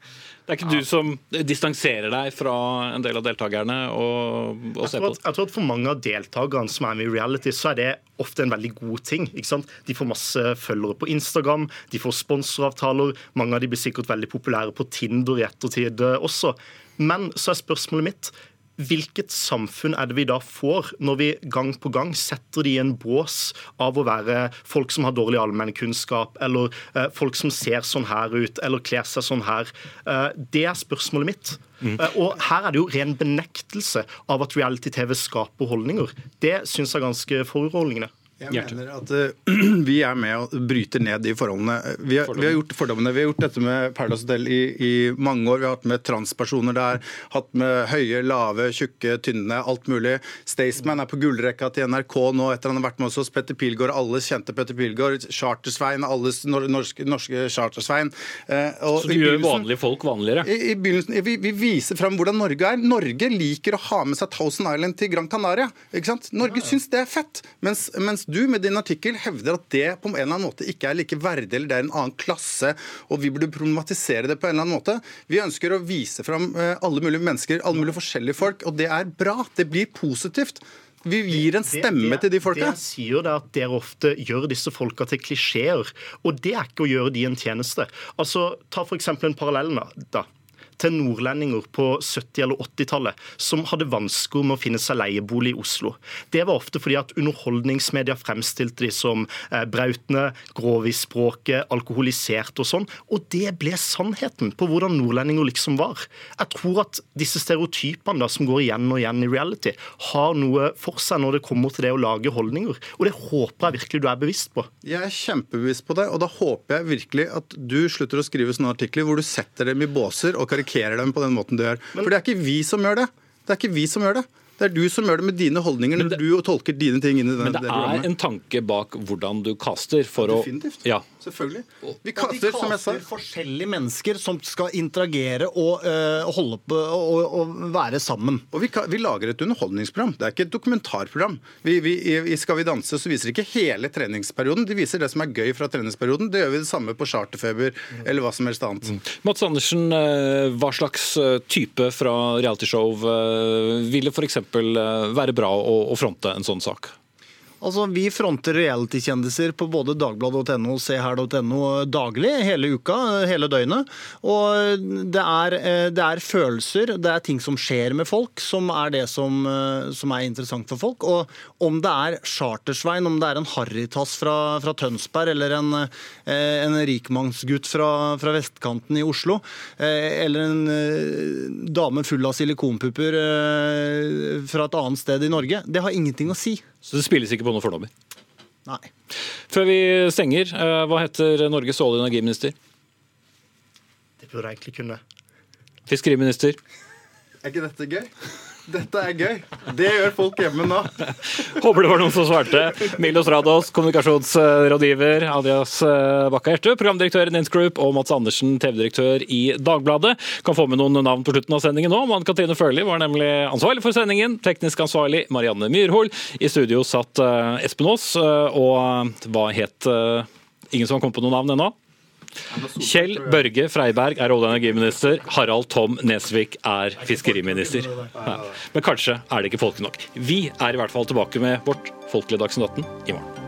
[0.49, 1.11] Det er ikke du som
[1.45, 2.53] distanserer deg fra
[2.95, 6.01] en del av deltakerne og, og ser på at, jeg tror at For mange av
[6.01, 7.89] deltakerne som er med i reality, så er det
[8.25, 9.29] ofte en veldig god ting.
[9.35, 9.69] ikke sant?
[9.85, 13.13] De får masse følgere på Instagram, de får sponsoravtaler.
[13.37, 16.55] Mange av de blir sikkert veldig populære på Tinder i ettertid eh, også.
[16.97, 18.33] Men så er spørsmålet mitt
[18.79, 22.83] Hvilket samfunn er det vi da får når vi gang på gang setter de i
[22.83, 23.53] en bås
[23.83, 28.35] av å være folk som har dårlig allmennkunnskap, eller eh, folk som ser sånn her
[28.35, 29.71] ut, eller kler seg sånn her?
[30.07, 31.57] Eh, det er spørsmålet mitt.
[31.83, 36.15] Eh, og her er det jo ren benektelse av at reality-TV skaper holdninger.
[36.43, 38.11] Det syns jeg er ganske foruroligende.
[38.39, 39.55] Jeg mener at uh,
[39.89, 41.75] vi er med og bryter ned de forholdene.
[42.07, 43.11] Vi har, vi har gjort fordommene.
[43.17, 45.59] Vi har gjort dette med Paradise Hotel i, i mange år.
[45.59, 47.01] Vi har hatt med transpersoner der.
[47.35, 50.19] Hatt med høye, lave, tjukke, tynne, alt mulig.
[50.47, 53.59] Staysman er på gullrekka til NRK nå etter han har vært med oss hos Petter
[53.59, 53.95] Pilgaard.
[53.99, 55.27] Alle kjente Petter Pilgaard.
[55.35, 58.13] Chartersvein, alles norske, norske Chartersvein.
[58.47, 58.71] Uh,
[59.03, 60.47] Så du gjør vanlige folk vanligere?
[60.47, 62.79] i, i begynnelsen, vi, vi viser fram hvordan Norge er.
[62.79, 65.67] Norge liker å ha med seg Thousand Island til Gran Canaria.
[65.91, 66.31] ikke sant?
[66.39, 67.43] Norge syns det er fett.
[67.67, 70.91] Mens, mens du med din artikkel hevder at det på en eller annen måte ikke
[70.91, 72.75] er like verdig, eller det er en annen klasse,
[73.09, 74.99] og vi burde problematisere det på en eller annen måte.
[75.33, 78.91] Vi ønsker å vise fram eh, alle mulige mennesker, alle mulige forskjellige folk, og det
[78.93, 79.41] er bra.
[79.57, 80.61] Det blir positivt.
[81.09, 82.73] Vi gir en stemme til de folka.
[82.75, 85.95] Det sier det er at dere ofte gjør disse folka til klisjeer,
[86.27, 87.87] og det er ikke å gjøre de en tjeneste.
[88.19, 89.09] Altså, Ta f.eks.
[89.15, 89.79] en parallell
[90.13, 90.27] da
[90.83, 95.59] til nordlendinger på 70- eller 80-tallet som hadde vansker med å finne seg leiebolig i
[95.61, 95.95] Oslo.
[96.35, 102.63] Det var ofte fordi at underholdningsmedia fremstilte de som eh, brautende, grove i språket, alkoholiserte
[102.65, 102.89] og sånn.
[103.13, 106.05] Og det ble sannheten på hvordan nordlendinger liksom var.
[106.39, 109.75] Jeg tror at disse stereotypene da, som går igjen og igjen i reality,
[110.13, 112.79] har noe for seg når det kommer til det å lage holdninger.
[112.99, 114.65] Og det håper jeg virkelig du er bevisst på.
[114.87, 118.55] Jeg er kjempebevisst på det, og da håper jeg virkelig at du slutter å skrive
[118.55, 120.68] sånne artikler hvor du setter dem i båser og karikerer
[121.01, 121.81] dem på den måten du gjør.
[121.95, 123.09] For det er ikke vi som gjør det.
[123.45, 124.27] Det er ikke vi som gjør det.
[124.59, 127.31] Det er du som gjør det med dine holdninger når du tolker dine ting inn
[127.31, 130.85] i den, Men det det er en tanke bak hvordan du kaster for å Definitivt.
[130.89, 131.01] Ja.
[131.19, 131.65] Selvfølgelig.
[132.07, 136.79] Vi kaster, som jeg sa kaster forskjellige mennesker som skal interagere og øh, holde på
[136.79, 138.41] og, og være sammen.
[138.55, 140.15] Og vi, vi lager et underholdningsprogram.
[140.19, 141.39] Det er ikke et dokumentarprogram.
[141.67, 141.97] Vi, vi,
[142.39, 144.67] Skal vi danse så viser de ikke hele treningsperioden.
[144.69, 146.31] De viser det som er gøy fra treningsperioden.
[146.33, 149.13] Det gjør vi det samme på Charterfeber eller hva som helst annet.
[149.27, 152.95] Mats Andersen, eh, hva slags eh, type fra realityshow
[153.91, 154.39] ville f.eks.
[154.53, 156.93] være bra å fronte en sånn sak?
[157.59, 162.97] Altså, Vi fronter reality-kjendiser på både dagbladet.no og seher.no daglig, hele uka,
[163.27, 163.89] hele døgnet.
[164.23, 168.71] Og det er, eh, det er, følelser, det er ting som skjer med folk, som
[168.71, 171.05] er det som, eh, som er interessant for folk.
[171.05, 171.27] Og
[171.65, 175.75] om det er Chartersvein, om det er en Harrytass fra, fra Tønsberg eller en,
[176.27, 179.41] eh, en rikmannsgutt fra, fra vestkanten i Oslo,
[179.79, 183.17] eller en dame full av silikonpupper
[184.49, 186.59] fra et annet sted i Norge, det har ingenting å si.
[186.81, 187.91] Så det spilles ikke på noen fordommer?
[188.69, 188.81] Nei.
[189.49, 189.79] Før vi
[190.13, 192.53] stenger, eh, hva heter Norges olje- og energiminister?
[194.21, 194.99] Det burde jeg egentlig kunne.
[195.89, 196.55] Fiskeriminister?
[197.43, 198.07] Er ikke dette gøy?
[198.69, 199.37] Dette er gøy.
[199.79, 200.83] Det gjør folk hjemme nå.
[201.65, 202.67] Håper det var noen som svarte.
[203.01, 209.25] Milos Rados, kommunikasjonsrådgiver, Adias eh, Bakka Hjerte, programdirektør i Nins Group, og Mats Andersen, TV-direktør
[209.25, 210.15] i Dagbladet.
[210.45, 212.03] Kan få med noen navn på slutten av sendingen nå.
[212.13, 214.37] Ann Katrine Førli var nemlig ansvarlig for sendingen.
[214.45, 216.13] Teknisk ansvarlig Marianne Myrhol.
[216.37, 219.89] I studio satt eh, Espen Aas, eh, og hva het
[220.69, 221.71] Ingen som har kommet på noe navn ennå?
[222.79, 225.19] Kjell Børge Freiberg er olje- og energiminister.
[225.37, 227.89] Harald Tom Nesvik er fiskeriminister.
[228.75, 229.99] Men kanskje er det ikke folke nok.
[230.15, 233.48] Vi er i hvert fall tilbake med vårt Folkelige Dagsnytt 18 i morgen.